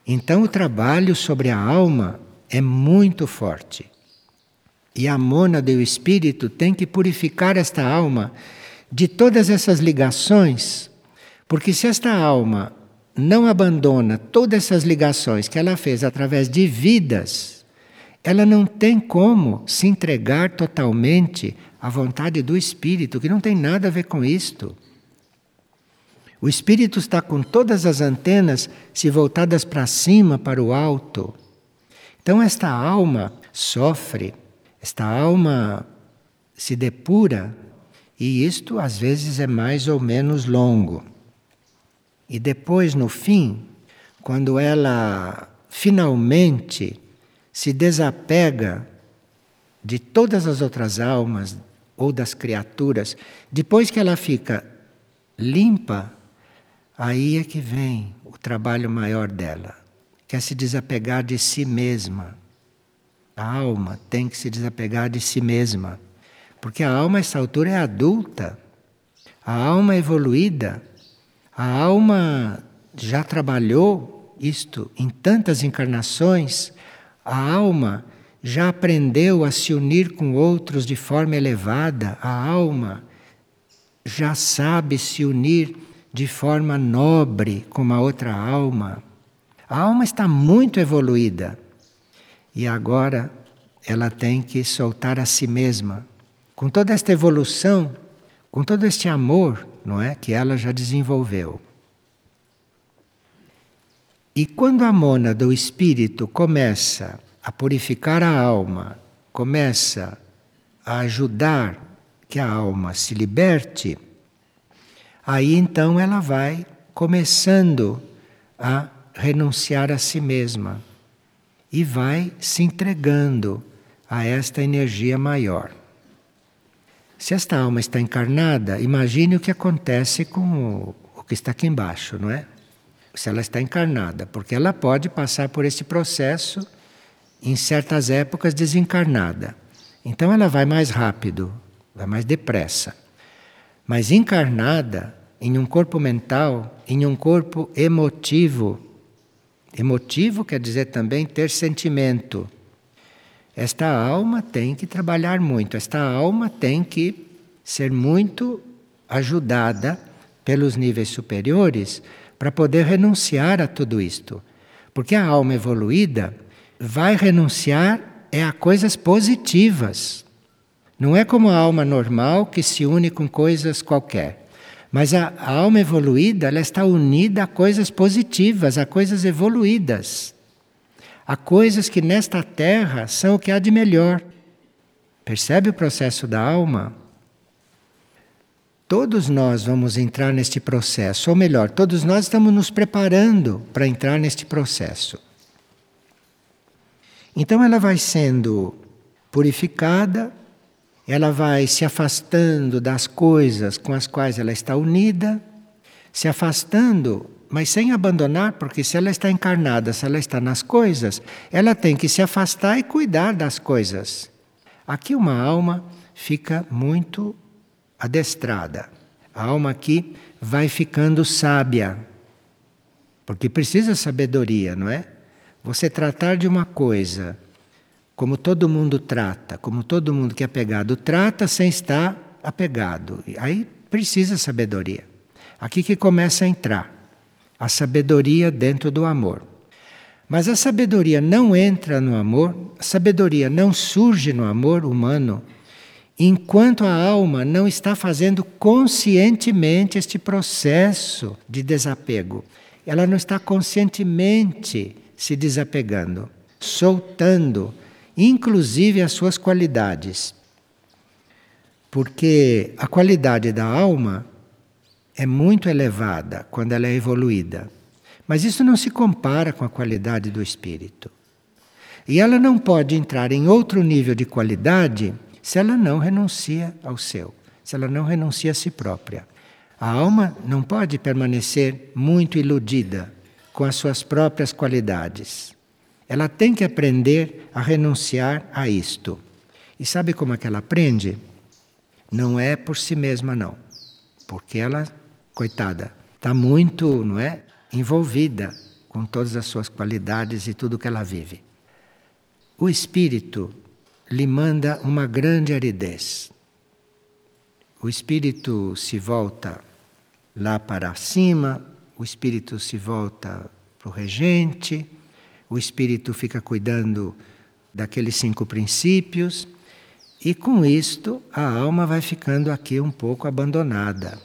Então 0.07 0.43
o 0.43 0.49
trabalho 0.49 1.17
sobre 1.17 1.51
a 1.51 1.59
alma 1.59 2.21
é 2.49 2.61
muito 2.61 3.27
forte. 3.27 3.91
E 4.95 5.09
a 5.09 5.19
mônada 5.19 5.73
e 5.73 5.77
o 5.77 5.83
espírito 5.83 6.49
têm 6.49 6.73
que 6.73 6.87
purificar 6.87 7.57
esta 7.57 7.85
alma 7.85 8.33
de 8.91 9.09
todas 9.09 9.51
essas 9.51 9.81
ligações 9.81 10.93
porque 11.53 11.75
se 11.75 11.87
esta 11.87 12.11
alma 12.11 12.73
não 13.15 13.47
abandona 13.47 14.17
todas 14.17 14.65
essas 14.65 14.85
ligações 14.85 15.49
que 15.49 15.59
ela 15.59 15.77
fez 15.77 16.03
através 16.03 16.49
de 16.49 16.67
vidas, 16.67 17.62
ela 18.25 18.47
não 18.47 18.65
tem 18.65 19.01
como 19.01 19.65
se 19.67 19.87
entregar 19.87 20.51
totalmente 20.51 21.57
à 21.81 21.89
vontade 21.89 22.41
do 22.43 22.57
espírito, 22.57 23.21
que 23.21 23.29
não 23.29 23.41
tem 23.41 23.57
nada 23.57 23.89
a 23.89 23.91
ver 23.91 24.05
com 24.05 24.25
isto. 24.25 24.77
O 26.41 26.49
espírito 26.49 26.99
está 26.99 27.21
com 27.21 27.43
todas 27.43 27.85
as 27.85 28.01
antenas 28.01 28.71
se 28.95 29.11
voltadas 29.11 29.65
para 29.65 29.87
cima, 29.87 30.39
para 30.39 30.63
o 30.63 30.73
alto. 30.73 31.35
Então, 32.23 32.41
esta 32.41 32.69
alma 32.69 33.33
sofre, 33.53 34.35
esta 34.81 35.05
alma 35.05 35.87
se 36.55 36.77
depura, 36.77 37.57
e 38.19 38.45
isto 38.45 38.79
às 38.79 38.99
vezes 38.99 39.41
é 39.41 39.47
mais 39.49 39.89
ou 39.89 39.99
menos 39.99 40.47
longo. 40.47 41.05
E 42.29 42.39
depois, 42.39 42.95
no 42.95 43.09
fim, 43.09 43.65
quando 44.23 44.59
ela 44.61 45.49
finalmente 45.69 47.02
se 47.53 47.73
desapega 47.73 48.87
de 49.85 49.99
todas 49.99 50.47
as 50.47 50.61
outras 50.61 50.99
almas 50.99 51.57
ou 51.97 52.13
das 52.13 52.35
criaturas, 52.35 53.17
depois 53.51 53.91
que 53.91 54.01
ela 54.01 54.17
fica 54.17 54.65
limpa, 55.39 56.13
aí 56.97 57.37
é 57.37 57.45
que 57.45 57.61
vem 57.61 58.15
o 58.25 58.39
trabalho 58.39 58.89
maior 58.89 59.31
dela, 59.31 59.77
que 60.27 60.37
é 60.37 60.41
se 60.41 60.55
desapegar 60.55 61.23
de 61.23 61.39
si 61.39 61.65
mesma. 61.65 62.37
A 63.37 63.59
alma 63.59 63.99
tem 64.09 64.29
que 64.29 64.37
se 64.37 64.49
desapegar 64.49 65.11
de 65.11 65.21
si 65.21 65.41
mesma, 65.41 66.01
porque 66.61 66.83
a 66.83 66.91
alma, 66.91 67.19
a 67.19 67.21
essa 67.21 67.39
altura, 67.39 67.71
é 67.71 67.77
adulta. 67.77 68.59
A 69.45 69.53
alma 69.53 69.97
evoluída 69.97 70.81
a 71.55 71.69
alma 71.69 72.65
já 72.95 73.23
trabalhou 73.23 74.35
isto 74.41 74.91
em 74.97 75.11
tantas 75.11 75.63
encarnações, 75.63 76.73
a 77.25 77.53
alma 77.53 78.05
já 78.43 78.69
aprendeu 78.69 79.45
a 79.45 79.51
se 79.51 79.73
unir 79.73 80.15
com 80.15 80.35
outros 80.35 80.85
de 80.85 80.97
forma 80.97 81.37
elevada, 81.37 82.19
a 82.21 82.47
alma 82.49 83.05
já 84.05 84.35
sabe 84.35 84.99
se 84.99 85.25
unir 85.25 85.77
de 86.13 86.27
forma 86.27 86.77
nobre 86.77 87.65
com 87.71 87.83
uma 87.83 88.01
outra 88.01 88.35
alma. 88.35 89.03
A 89.69 89.81
alma 89.81 90.05
está 90.05 90.27
muito 90.27 90.81
evoluída 90.81 91.59
e 92.55 92.67
agora 92.67 93.31
ela 93.87 94.11
tem 94.11 94.43
que 94.43 94.63
soltar 94.65 95.19
a 95.19 95.25
si 95.25 95.47
mesma. 95.47 96.07
Com 96.55 96.69
toda 96.69 96.93
esta 96.93 97.13
evolução, 97.13 97.93
com 98.51 98.63
todo 98.63 98.85
este 98.85 99.09
amor, 99.09 99.67
não 99.85 100.01
é, 100.01 100.15
que 100.15 100.33
ela 100.33 100.57
já 100.57 100.73
desenvolveu. 100.73 101.61
E 104.35 104.47
quando 104.47 104.83
a 104.83 104.93
mônada, 104.93 105.47
o 105.47 105.53
espírito, 105.53 106.27
começa 106.27 107.21
a 107.43 107.53
purificar 107.53 108.23
a 108.23 108.39
alma, 108.39 108.99
começa 109.33 110.17
a 110.85 111.01
ajudar 111.01 111.79
que 112.29 112.39
a 112.39 112.49
alma 112.49 112.95
se 112.95 113.15
liberte, 113.15 113.99
aí 115.27 115.55
então 115.55 116.01
ela 116.01 116.19
vai 116.19 116.65
começando 116.95 118.03
a 118.59 118.89
renunciar 119.15 119.93
a 119.93 119.99
si 119.99 120.21
mesma 120.21 120.81
e 121.71 121.85
vai 121.85 122.33
se 122.39 122.63
entregando 122.63 123.63
a 124.09 124.25
esta 124.25 124.63
energia 124.63 125.19
maior. 125.19 125.73
Se 127.19 127.35
esta 127.35 127.59
alma 127.59 127.81
está 127.81 128.01
encarnada, 128.01 128.81
imagine 128.81 129.37
o 129.37 129.41
que 129.41 129.51
acontece 129.51 130.25
com 130.25 130.41
o, 130.41 130.95
o 131.17 131.23
que 131.23 131.35
está 131.35 131.51
aqui 131.51 131.67
embaixo, 131.67 132.19
não 132.19 132.31
é? 132.31 132.47
Se 133.15 133.29
ela 133.29 133.41
está 133.41 133.61
encarnada, 133.61 134.27
porque 134.27 134.55
ela 134.55 134.73
pode 134.73 135.09
passar 135.09 135.49
por 135.49 135.65
esse 135.65 135.85
processo 135.85 136.67
em 137.43 137.57
certas 137.57 138.09
épocas 138.09 138.55
desencarnada. 138.55 139.55
Então 140.05 140.33
ela 140.33 140.49
vai 140.49 140.65
mais 140.65 140.91
rápido, 140.91 141.53
vai 141.95 142.07
mais 142.07 142.25
depressa. 142.25 142.97
Mas 143.87 144.11
encarnada 144.11 145.15
em 145.41 145.59
um 145.59 145.67
corpo 145.67 145.99
mental, 145.99 146.83
em 146.87 147.05
um 147.05 147.17
corpo 147.17 147.69
emotivo. 147.75 148.81
Emotivo 149.77 150.45
quer 150.45 150.61
dizer 150.61 150.87
também 150.87 151.27
ter 151.27 151.51
sentimento. 151.51 152.49
Esta 153.55 153.87
alma 153.87 154.41
tem 154.41 154.75
que 154.75 154.87
trabalhar 154.87 155.41
muito, 155.41 155.77
esta 155.77 156.01
alma 156.01 156.49
tem 156.49 156.83
que 156.83 157.27
ser 157.63 157.91
muito 157.91 158.61
ajudada 159.09 159.99
pelos 160.45 160.75
níveis 160.77 161.09
superiores 161.09 162.03
para 162.43 162.51
poder 162.51 162.85
renunciar 162.87 163.63
a 163.63 163.69
tudo 163.69 164.01
isto. 164.01 164.43
Porque 164.93 165.15
a 165.15 165.25
alma 165.25 165.55
evoluída 165.55 166.35
vai 166.77 167.15
renunciar 167.15 168.27
é 168.33 168.43
a 168.43 168.51
coisas 168.51 168.97
positivas. 168.97 170.25
Não 170.99 171.17
é 171.17 171.25
como 171.25 171.49
a 171.49 171.57
alma 171.57 171.85
normal 171.85 172.47
que 172.47 172.61
se 172.61 172.85
une 172.85 173.11
com 173.11 173.29
coisas 173.29 173.81
qualquer. 173.81 174.49
Mas 174.91 175.15
a, 175.15 175.33
a 175.39 175.53
alma 175.53 175.79
evoluída, 175.79 176.49
ela 176.49 176.59
está 176.59 176.85
unida 176.85 177.45
a 177.45 177.47
coisas 177.47 177.91
positivas, 177.91 178.77
a 178.77 178.85
coisas 178.85 179.25
evoluídas. 179.25 180.35
Há 181.25 181.37
coisas 181.37 181.89
que 181.89 182.03
nesta 182.03 182.43
terra 182.43 183.07
são 183.07 183.37
o 183.37 183.39
que 183.39 183.53
há 183.53 183.61
de 183.61 183.71
melhor. 183.71 184.21
Percebe 185.25 185.71
o 185.71 185.73
processo 185.73 186.27
da 186.27 186.41
alma? 186.41 187.02
Todos 188.93 189.31
nós 189.31 189.65
vamos 189.65 189.97
entrar 189.97 190.35
neste 190.35 190.61
processo, 190.61 191.31
ou 191.31 191.35
melhor, 191.35 191.71
todos 191.71 192.05
nós 192.05 192.27
estamos 192.27 192.53
nos 192.53 192.69
preparando 192.69 193.63
para 193.73 193.87
entrar 193.87 194.19
neste 194.19 194.45
processo. 194.45 195.19
Então 197.35 197.65
ela 197.65 197.79
vai 197.79 197.97
sendo 197.97 198.75
purificada 199.31 200.31
ela 201.09 201.33
vai 201.33 201.67
se 201.67 201.87
afastando 201.87 202.83
das 202.83 203.07
coisas 203.07 203.79
com 203.79 203.95
as 203.95 204.07
quais 204.07 204.39
ela 204.39 204.53
está 204.53 204.77
unida, 204.77 205.43
se 206.13 206.29
afastando, 206.29 207.31
mas 207.49 207.71
sem 207.71 207.93
abandonar, 207.93 208.53
porque 208.53 208.85
se 208.85 208.99
ela 208.99 209.09
está 209.09 209.31
encarnada, 209.31 209.95
se 209.95 210.05
ela 210.05 210.19
está 210.19 210.39
nas 210.39 210.63
coisas, 210.63 211.23
ela 211.51 211.75
tem 211.75 211.97
que 211.97 212.11
se 212.11 212.21
afastar 212.21 212.79
e 212.79 212.83
cuidar 212.83 213.33
das 213.33 213.59
coisas. 213.59 214.31
Aqui 214.87 215.15
uma 215.15 215.41
alma 215.41 215.83
fica 216.13 216.67
muito 216.71 217.35
adestrada. 218.03 218.89
A 219.33 219.45
alma 219.45 219.71
aqui 219.71 220.17
vai 220.41 220.69
ficando 220.69 221.25
sábia, 221.25 221.97
porque 223.25 223.49
precisa 223.49 223.95
sabedoria, 223.95 224.75
não 224.75 224.89
é? 224.89 225.07
Você 225.63 225.89
tratar 225.89 226.37
de 226.37 226.49
uma 226.49 226.65
coisa 226.65 227.39
como 228.17 228.37
todo 228.37 228.69
mundo 228.69 228.99
trata, 228.99 229.57
como 229.57 229.85
todo 229.85 230.13
mundo 230.13 230.35
que 230.35 230.43
é 230.43 230.47
apegado 230.47 230.97
trata 230.97 231.47
sem 231.47 231.69
estar 231.69 232.39
apegado. 232.43 233.23
Aí 233.39 233.69
precisa 233.89 234.37
sabedoria. 234.37 235.05
Aqui 235.61 235.81
que 235.85 235.95
começa 235.95 236.45
a 236.45 236.49
entrar 236.49 236.93
a 237.59 237.69
sabedoria 237.69 238.51
dentro 238.51 238.91
do 238.91 239.05
amor. 239.05 239.43
Mas 240.29 240.49
a 240.49 240.57
sabedoria 240.57 241.21
não 241.21 241.55
entra 241.55 242.01
no 242.01 242.17
amor, 242.17 242.75
a 242.81 242.83
sabedoria 242.83 243.49
não 243.49 243.73
surge 243.73 244.33
no 244.33 244.45
amor 244.45 244.85
humano 244.85 245.41
enquanto 246.25 246.85
a 246.85 246.95
alma 246.95 247.45
não 247.45 247.67
está 247.67 247.97
fazendo 247.97 248.45
conscientemente 248.45 249.99
este 249.99 250.19
processo 250.19 251.37
de 251.49 251.63
desapego. 251.63 252.45
Ela 252.87 253.07
não 253.07 253.17
está 253.17 253.39
conscientemente 253.39 254.95
se 255.17 255.35
desapegando, 255.35 256.29
soltando, 256.61 257.75
inclusive 258.17 259.03
as 259.03 259.13
suas 259.13 259.37
qualidades. 259.37 260.35
Porque 261.91 262.73
a 262.77 262.87
qualidade 262.87 263.53
da 263.53 263.65
alma 263.65 264.25
é 265.17 265.27
muito 265.27 265.69
elevada 265.69 266.47
quando 266.51 266.73
ela 266.73 266.87
é 266.87 266.95
evoluída. 266.95 267.69
Mas 268.29 268.45
isso 268.45 268.63
não 268.63 268.77
se 268.77 268.91
compara 268.91 269.53
com 269.53 269.65
a 269.65 269.69
qualidade 269.69 270.31
do 270.31 270.41
espírito. 270.41 271.11
E 272.07 272.21
ela 272.21 272.39
não 272.39 272.59
pode 272.59 272.95
entrar 272.95 273.33
em 273.33 273.49
outro 273.49 273.83
nível 273.83 274.15
de 274.15 274.25
qualidade 274.25 275.13
se 275.43 275.59
ela 275.59 275.77
não 275.77 275.99
renuncia 275.99 276.75
ao 276.85 276.97
seu, 276.97 277.35
se 277.65 277.75
ela 277.75 277.89
não 277.89 278.05
renuncia 278.05 278.53
a 278.53 278.55
si 278.55 278.71
própria. 278.71 279.27
A 279.79 279.91
alma 279.91 280.37
não 280.47 280.63
pode 280.63 280.99
permanecer 280.99 281.91
muito 281.95 282.39
iludida 282.39 283.13
com 283.53 283.65
as 283.65 283.75
suas 283.75 284.03
próprias 284.05 284.53
qualidades. 284.53 285.55
Ela 286.09 286.29
tem 286.29 286.55
que 286.55 286.63
aprender 286.63 287.49
a 287.53 287.61
renunciar 287.61 288.49
a 288.55 288.69
isto. 288.69 289.19
E 289.79 289.85
sabe 289.85 290.13
como 290.13 290.35
é 290.35 290.37
que 290.37 290.47
ela 290.47 290.59
aprende? 290.59 291.19
Não 292.11 292.39
é 292.39 292.55
por 292.55 292.77
si 292.77 292.95
mesma, 292.95 293.35
não. 293.35 293.57
Porque 294.29 294.59
ela, 294.59 294.87
coitada, 295.35 295.93
está 296.15 296.33
muito, 296.33 297.05
não 297.05 297.19
é, 297.19 297.43
envolvida 297.73 298.55
com 298.89 299.05
todas 299.05 299.35
as 299.35 299.47
suas 299.47 299.69
qualidades 299.69 300.47
e 300.47 300.55
tudo 300.55 300.79
que 300.79 300.87
ela 300.87 301.03
vive. 301.03 301.43
O 302.57 302.69
espírito 302.69 303.53
lhe 304.13 304.27
manda 304.27 304.79
uma 304.85 305.07
grande 305.07 305.55
aridez. 305.55 306.31
O 307.81 307.89
espírito 307.89 308.77
se 308.77 308.99
volta 308.99 309.65
lá 310.37 310.59
para 310.59 310.95
cima, 310.95 311.65
o 311.97 312.05
espírito 312.05 312.59
se 312.59 312.77
volta 312.77 313.51
para 313.79 313.89
o 313.89 313.91
regente, 313.91 314.87
o 315.49 315.57
espírito 315.57 316.13
fica 316.13 316.43
cuidando 316.43 317.17
daqueles 317.73 318.15
cinco 318.17 318.45
princípios, 318.45 319.49
e 320.23 320.35
com 320.35 320.63
isto 320.63 321.23
a 321.33 321.49
alma 321.49 321.87
vai 321.87 322.03
ficando 322.03 322.53
aqui 322.53 322.79
um 322.79 322.91
pouco 322.91 323.27
abandonada. 323.27 324.21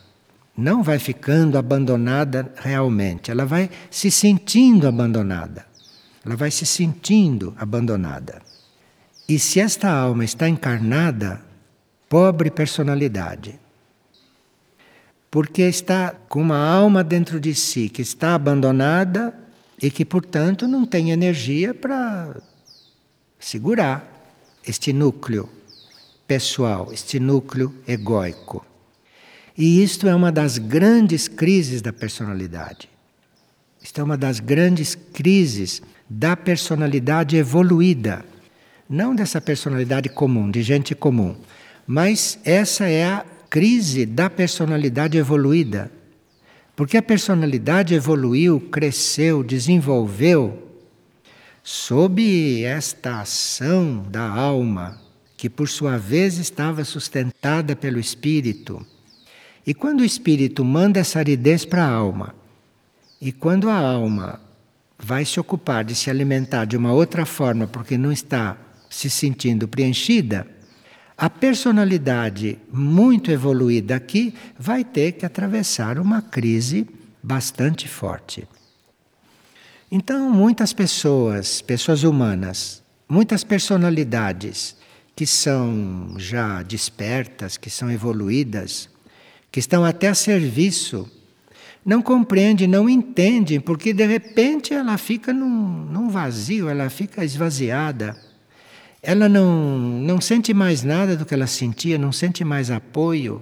Não 0.55 0.83
vai 0.83 0.99
ficando 0.99 1.57
abandonada 1.57 2.53
realmente, 2.57 3.31
ela 3.31 3.45
vai 3.45 3.69
se 3.89 4.11
sentindo 4.11 4.85
abandonada. 4.85 5.65
Ela 6.25 6.35
vai 6.35 6.51
se 6.51 6.65
sentindo 6.65 7.55
abandonada. 7.57 8.46
E 9.28 9.38
se 9.38 9.59
esta 9.59 9.89
alma 9.89 10.23
está 10.23 10.47
encarnada, 10.47 11.41
pobre 12.07 12.49
personalidade, 12.49 13.59
porque 15.30 15.63
está 15.63 16.15
com 16.30 16.41
uma 16.41 16.57
alma 16.57 17.03
dentro 17.03 17.38
de 17.38 17.53
si 17.53 17.89
que 17.89 18.01
está 18.01 18.36
abandonada 18.36 19.38
e 19.82 19.91
que, 19.91 20.05
portanto, 20.05 20.65
não 20.65 20.86
tem 20.86 21.11
energia 21.11 21.73
para 21.73 22.38
segurar 23.38 24.32
este 24.65 24.93
núcleo 24.93 25.49
pessoal, 26.25 26.89
este 26.93 27.19
núcleo 27.19 27.75
egóico. 27.86 28.65
E 29.57 29.84
isto 29.84 30.07
é 30.07 30.15
uma 30.15 30.32
das 30.32 30.57
grandes 30.57 31.28
crises 31.28 31.82
da 31.82 31.91
personalidade. 31.91 32.89
Isto 33.82 33.99
é 33.99 34.03
uma 34.03 34.17
das 34.17 34.39
grandes 34.39 34.95
crises 34.95 35.82
da 36.09 36.38
personalidade 36.38 37.36
evoluída 37.36 38.23
não 38.89 39.15
dessa 39.15 39.41
personalidade 39.41 40.09
comum, 40.09 40.49
de 40.49 40.61
gente 40.61 40.95
comum, 40.95 41.35
mas 41.85 42.39
essa 42.43 42.85
é 42.88 43.05
a 43.05 43.25
crise 43.49 44.05
da 44.05 44.29
personalidade 44.29 45.17
evoluída. 45.17 45.91
Porque 46.75 46.97
a 46.97 47.01
personalidade 47.01 47.95
evoluiu, 47.95 48.59
cresceu, 48.59 49.43
desenvolveu 49.43 50.63
sob 51.63 52.63
esta 52.63 53.21
ação 53.21 54.05
da 54.09 54.29
alma, 54.29 55.01
que 55.35 55.49
por 55.49 55.67
sua 55.67 55.97
vez 55.97 56.38
estava 56.38 56.83
sustentada 56.85 57.75
pelo 57.75 57.99
espírito. 57.99 58.85
E 59.65 59.73
quando 59.73 60.01
o 60.01 60.05
espírito 60.05 60.63
manda 60.63 60.99
essa 60.99 61.19
aridez 61.19 61.65
para 61.65 61.83
a 61.83 61.89
alma, 61.89 62.33
e 63.19 63.31
quando 63.31 63.69
a 63.69 63.77
alma 63.77 64.39
vai 64.97 65.25
se 65.25 65.39
ocupar 65.39 65.83
de 65.83 65.95
se 65.95 66.09
alimentar 66.09 66.65
de 66.65 66.77
uma 66.77 66.93
outra 66.93 67.25
forma, 67.25 67.67
porque 67.67 67.97
não 67.97 68.11
está 68.11 68.55
se 68.89 69.09
sentindo 69.09 69.67
preenchida, 69.67 70.47
a 71.17 71.29
personalidade 71.29 72.59
muito 72.71 73.31
evoluída 73.31 73.95
aqui 73.95 74.35
vai 74.57 74.83
ter 74.83 75.13
que 75.13 75.25
atravessar 75.25 75.97
uma 75.97 76.21
crise 76.21 76.88
bastante 77.23 77.88
forte. 77.88 78.47
Então, 79.91 80.29
muitas 80.29 80.73
pessoas, 80.73 81.61
pessoas 81.61 82.03
humanas, 82.03 82.83
muitas 83.09 83.43
personalidades 83.43 84.75
que 85.15 85.25
são 85.25 86.13
já 86.17 86.61
despertas, 86.61 87.57
que 87.57 87.69
são 87.69 87.89
evoluídas, 87.89 88.88
que 89.51 89.59
estão 89.59 89.83
até 89.83 90.09
a 90.09 90.13
serviço, 90.13 91.09
não 91.83 92.01
compreendem, 92.01 92.67
não 92.67 92.88
entendem, 92.88 93.59
porque 93.59 93.91
de 93.91 94.05
repente 94.05 94.71
ela 94.73 94.97
fica 94.97 95.33
num, 95.33 95.85
num 95.85 96.09
vazio, 96.09 96.69
ela 96.69 96.89
fica 96.89 97.25
esvaziada 97.25 98.26
ela 99.01 99.29
não, 99.29 99.77
não 99.79 100.19
sente 100.19 100.53
mais 100.53 100.83
nada 100.83 101.15
do 101.15 101.25
que 101.25 101.33
ela 101.33 101.47
sentia, 101.47 101.97
não 101.97 102.11
sente 102.11 102.43
mais 102.43 102.71
apoio. 102.71 103.41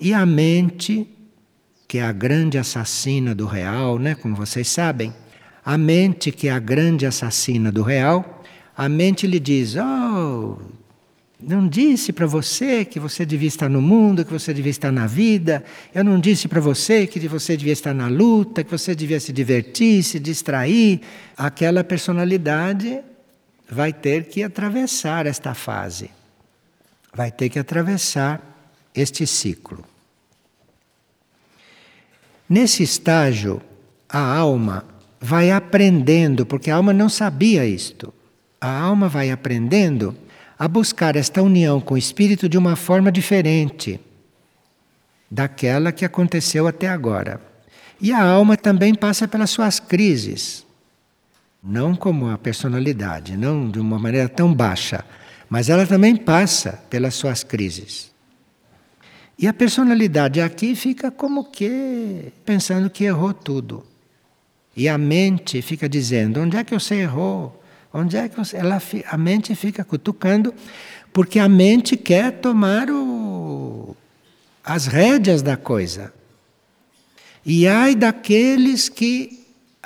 E 0.00 0.12
a 0.12 0.24
mente, 0.24 1.08
que 1.86 1.98
é 1.98 2.02
a 2.02 2.12
grande 2.12 2.58
assassina 2.58 3.34
do 3.34 3.46
real, 3.46 3.98
né, 3.98 4.14
como 4.14 4.36
vocês 4.36 4.68
sabem, 4.68 5.12
a 5.64 5.76
mente 5.76 6.30
que 6.30 6.48
é 6.48 6.52
a 6.52 6.58
grande 6.58 7.06
assassina 7.06 7.72
do 7.72 7.82
real, 7.82 8.42
a 8.76 8.88
mente 8.88 9.26
lhe 9.26 9.40
diz: 9.40 9.74
Oh, 9.76 10.56
não 11.40 11.68
disse 11.68 12.12
para 12.12 12.26
você 12.26 12.84
que 12.84 13.00
você 13.00 13.26
devia 13.26 13.48
estar 13.48 13.68
no 13.68 13.82
mundo, 13.82 14.24
que 14.24 14.32
você 14.32 14.54
devia 14.54 14.70
estar 14.70 14.92
na 14.92 15.06
vida. 15.06 15.64
Eu 15.94 16.04
não 16.04 16.18
disse 16.18 16.48
para 16.48 16.60
você 16.60 17.06
que 17.06 17.28
você 17.28 17.56
devia 17.56 17.72
estar 17.72 17.94
na 17.94 18.08
luta, 18.08 18.64
que 18.64 18.70
você 18.70 18.94
devia 18.94 19.20
se 19.20 19.32
divertir, 19.32 20.02
se 20.02 20.18
distrair. 20.18 21.00
Aquela 21.36 21.82
personalidade 21.84 23.00
vai 23.68 23.92
ter 23.92 24.24
que 24.24 24.42
atravessar 24.42 25.26
esta 25.26 25.54
fase, 25.54 26.10
vai 27.12 27.30
ter 27.30 27.48
que 27.48 27.58
atravessar 27.58 28.40
este 28.94 29.26
ciclo. 29.26 29.84
Nesse 32.48 32.82
estágio, 32.82 33.60
a 34.08 34.18
alma 34.18 34.84
vai 35.20 35.50
aprendendo, 35.50 36.46
porque 36.46 36.70
a 36.70 36.76
alma 36.76 36.92
não 36.92 37.08
sabia 37.08 37.66
isto. 37.66 38.12
A 38.60 38.80
alma 38.80 39.08
vai 39.08 39.30
aprendendo 39.30 40.16
a 40.58 40.66
buscar 40.66 41.14
esta 41.14 41.42
união 41.42 41.80
com 41.80 41.94
o 41.94 41.98
espírito 41.98 42.48
de 42.48 42.56
uma 42.56 42.74
forma 42.74 43.12
diferente 43.12 44.00
daquela 45.30 45.92
que 45.92 46.04
aconteceu 46.04 46.66
até 46.66 46.88
agora. 46.88 47.40
E 48.00 48.12
a 48.12 48.22
alma 48.22 48.56
também 48.56 48.94
passa 48.94 49.28
pelas 49.28 49.50
suas 49.50 49.78
crises. 49.78 50.66
Não 51.62 51.94
como 51.94 52.30
a 52.30 52.38
personalidade, 52.38 53.36
não 53.36 53.68
de 53.70 53.80
uma 53.80 53.98
maneira 53.98 54.28
tão 54.28 54.54
baixa, 54.54 55.04
mas 55.50 55.68
ela 55.68 55.86
também 55.86 56.16
passa 56.16 56.84
pelas 56.88 57.14
suas 57.14 57.42
crises. 57.42 58.12
E 59.38 59.46
a 59.46 59.52
personalidade 59.52 60.40
aqui 60.40 60.74
fica 60.74 61.10
como 61.10 61.44
que 61.44 62.32
pensando 62.44 62.90
que 62.90 63.04
errou 63.04 63.32
tudo. 63.32 63.84
E 64.76 64.88
a 64.88 64.98
mente 64.98 65.62
fica 65.62 65.88
dizendo: 65.88 66.40
onde 66.40 66.56
é 66.56 66.64
que 66.64 66.74
você 66.74 66.96
errou? 66.96 67.62
Onde 67.92 68.16
é 68.16 68.28
que 68.28 68.36
você. 68.36 68.56
Ela, 68.56 68.82
a 69.08 69.16
mente 69.16 69.54
fica 69.54 69.84
cutucando, 69.84 70.52
Porque 71.12 71.38
a 71.38 71.48
mente 71.48 71.96
quer 71.96 72.32
tomar 72.32 72.90
o, 72.90 73.96
as 74.62 74.86
rédeas 74.86 75.40
da 75.40 75.56
coisa. 75.56 76.12
E 77.46 77.66
ai 77.66 77.94
daqueles 77.94 78.88
que 78.88 79.37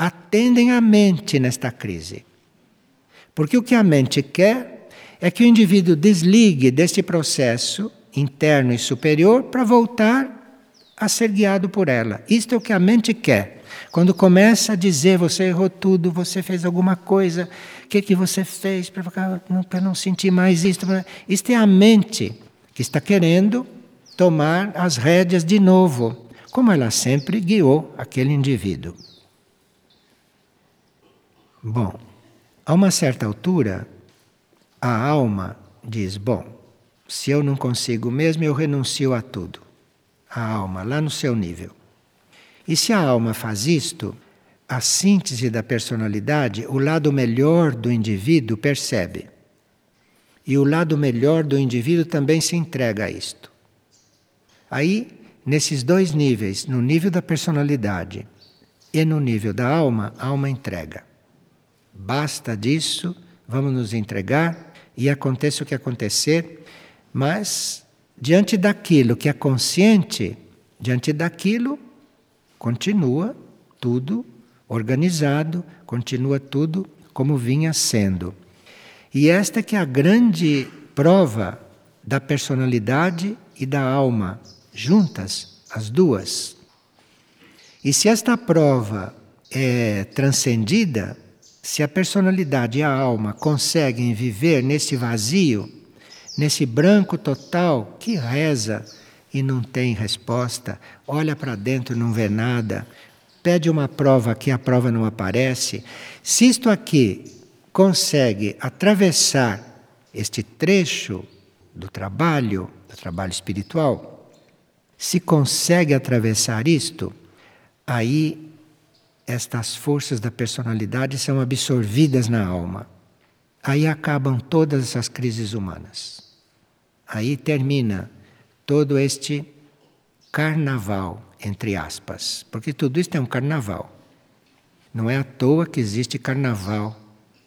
atendem 0.06 0.72
a 0.72 0.80
mente 0.80 1.38
nesta 1.38 1.70
crise. 1.70 2.24
Porque 3.32 3.56
o 3.56 3.62
que 3.62 3.74
a 3.74 3.84
mente 3.84 4.20
quer 4.20 4.88
é 5.20 5.30
que 5.30 5.44
o 5.44 5.46
indivíduo 5.46 5.94
desligue 5.94 6.72
deste 6.72 7.04
processo 7.04 7.90
interno 8.14 8.72
e 8.72 8.78
superior 8.78 9.44
para 9.44 9.62
voltar 9.62 10.60
a 10.96 11.08
ser 11.08 11.28
guiado 11.28 11.68
por 11.68 11.88
ela. 11.88 12.20
Isto 12.28 12.54
é 12.54 12.58
o 12.58 12.60
que 12.60 12.72
a 12.72 12.80
mente 12.80 13.14
quer. 13.14 13.62
Quando 13.92 14.12
começa 14.12 14.72
a 14.72 14.76
dizer 14.76 15.18
você 15.18 15.44
errou 15.44 15.70
tudo, 15.70 16.10
você 16.10 16.42
fez 16.42 16.64
alguma 16.64 16.96
coisa, 16.96 17.48
o 17.84 17.88
que, 17.88 18.02
que 18.02 18.16
você 18.16 18.44
fez 18.44 18.90
para 18.90 19.80
não 19.80 19.94
sentir 19.94 20.32
mais 20.32 20.64
isto? 20.64 20.84
Isto 21.28 21.52
é 21.52 21.54
a 21.54 21.66
mente 21.66 22.34
que 22.74 22.82
está 22.82 23.00
querendo 23.00 23.64
tomar 24.16 24.72
as 24.74 24.96
rédeas 24.96 25.44
de 25.44 25.60
novo, 25.60 26.26
como 26.50 26.72
ela 26.72 26.90
sempre 26.90 27.38
guiou 27.40 27.94
aquele 27.96 28.32
indivíduo. 28.32 28.94
Bom, 31.62 31.96
a 32.66 32.74
uma 32.74 32.90
certa 32.90 33.24
altura, 33.24 33.86
a 34.80 35.06
alma 35.06 35.56
diz: 35.84 36.16
Bom, 36.16 36.44
se 37.06 37.30
eu 37.30 37.40
não 37.40 37.54
consigo 37.54 38.10
mesmo, 38.10 38.42
eu 38.42 38.52
renuncio 38.52 39.14
a 39.14 39.22
tudo. 39.22 39.60
A 40.28 40.44
alma, 40.44 40.82
lá 40.82 41.00
no 41.00 41.10
seu 41.10 41.36
nível. 41.36 41.70
E 42.66 42.74
se 42.74 42.92
a 42.92 42.98
alma 42.98 43.32
faz 43.32 43.68
isto, 43.68 44.16
a 44.68 44.80
síntese 44.80 45.48
da 45.50 45.62
personalidade, 45.62 46.66
o 46.66 46.78
lado 46.78 47.12
melhor 47.12 47.76
do 47.76 47.92
indivíduo 47.92 48.56
percebe. 48.56 49.28
E 50.44 50.58
o 50.58 50.64
lado 50.64 50.98
melhor 50.98 51.44
do 51.44 51.56
indivíduo 51.56 52.04
também 52.04 52.40
se 52.40 52.56
entrega 52.56 53.04
a 53.04 53.10
isto. 53.10 53.52
Aí, 54.68 55.08
nesses 55.46 55.84
dois 55.84 56.12
níveis, 56.12 56.66
no 56.66 56.82
nível 56.82 57.10
da 57.10 57.22
personalidade 57.22 58.26
e 58.92 59.04
no 59.04 59.20
nível 59.20 59.52
da 59.52 59.68
alma, 59.68 60.12
a 60.18 60.26
alma 60.26 60.50
entrega. 60.50 61.11
Basta 61.94 62.56
disso, 62.56 63.14
vamos 63.46 63.72
nos 63.72 63.92
entregar 63.92 64.72
e 64.96 65.10
aconteça 65.10 65.62
o 65.62 65.66
que 65.66 65.74
acontecer, 65.74 66.64
mas 67.12 67.84
diante 68.18 68.56
daquilo 68.56 69.16
que 69.16 69.28
é 69.28 69.32
consciente, 69.32 70.36
diante 70.80 71.12
daquilo, 71.12 71.78
continua 72.58 73.36
tudo 73.80 74.24
organizado, 74.68 75.64
continua 75.84 76.40
tudo 76.40 76.86
como 77.12 77.36
vinha 77.36 77.72
sendo. 77.72 78.34
E 79.12 79.28
esta 79.28 79.62
que 79.62 79.76
é 79.76 79.78
a 79.78 79.84
grande 79.84 80.66
prova 80.94 81.60
da 82.02 82.20
personalidade 82.20 83.36
e 83.58 83.66
da 83.66 83.82
alma, 83.82 84.40
juntas, 84.72 85.62
as 85.70 85.90
duas. 85.90 86.56
E 87.84 87.92
se 87.92 88.08
esta 88.08 88.36
prova 88.38 89.14
é 89.50 90.04
transcendida, 90.04 91.16
se 91.62 91.80
a 91.80 91.88
personalidade 91.88 92.80
e 92.80 92.82
a 92.82 92.90
alma 92.90 93.32
conseguem 93.32 94.12
viver 94.12 94.62
nesse 94.64 94.96
vazio, 94.96 95.70
nesse 96.36 96.66
branco 96.66 97.16
total 97.16 97.96
que 98.00 98.16
reza 98.16 98.84
e 99.32 99.42
não 99.42 99.62
tem 99.62 99.94
resposta, 99.94 100.80
olha 101.06 101.36
para 101.36 101.54
dentro 101.54 101.94
e 101.94 101.98
não 101.98 102.12
vê 102.12 102.28
nada, 102.28 102.84
pede 103.42 103.70
uma 103.70 103.88
prova 103.88 104.34
que 104.34 104.50
a 104.50 104.58
prova 104.58 104.90
não 104.90 105.04
aparece, 105.04 105.84
se 106.20 106.48
isto 106.48 106.68
aqui 106.68 107.24
consegue 107.72 108.56
atravessar 108.60 109.62
este 110.12 110.42
trecho 110.42 111.24
do 111.74 111.88
trabalho, 111.88 112.68
do 112.88 112.96
trabalho 112.96 113.30
espiritual, 113.30 114.30
se 114.98 115.20
consegue 115.20 115.94
atravessar 115.94 116.66
isto, 116.66 117.12
aí 117.86 118.51
estas 119.32 119.74
forças 119.74 120.20
da 120.20 120.30
personalidade 120.30 121.18
são 121.18 121.40
absorvidas 121.40 122.28
na 122.28 122.46
alma. 122.46 122.86
Aí 123.62 123.86
acabam 123.86 124.38
todas 124.38 124.82
essas 124.82 125.08
crises 125.08 125.54
humanas. 125.54 126.22
Aí 127.06 127.36
termina 127.36 128.10
todo 128.66 128.98
este 128.98 129.44
carnaval, 130.30 131.22
entre 131.42 131.76
aspas, 131.76 132.44
porque 132.50 132.72
tudo 132.72 133.00
isso 133.00 133.10
é 133.14 133.20
um 133.20 133.26
carnaval. 133.26 133.90
Não 134.92 135.08
é 135.08 135.16
à 135.16 135.24
toa 135.24 135.66
que 135.66 135.80
existe 135.80 136.18
carnaval 136.18 136.98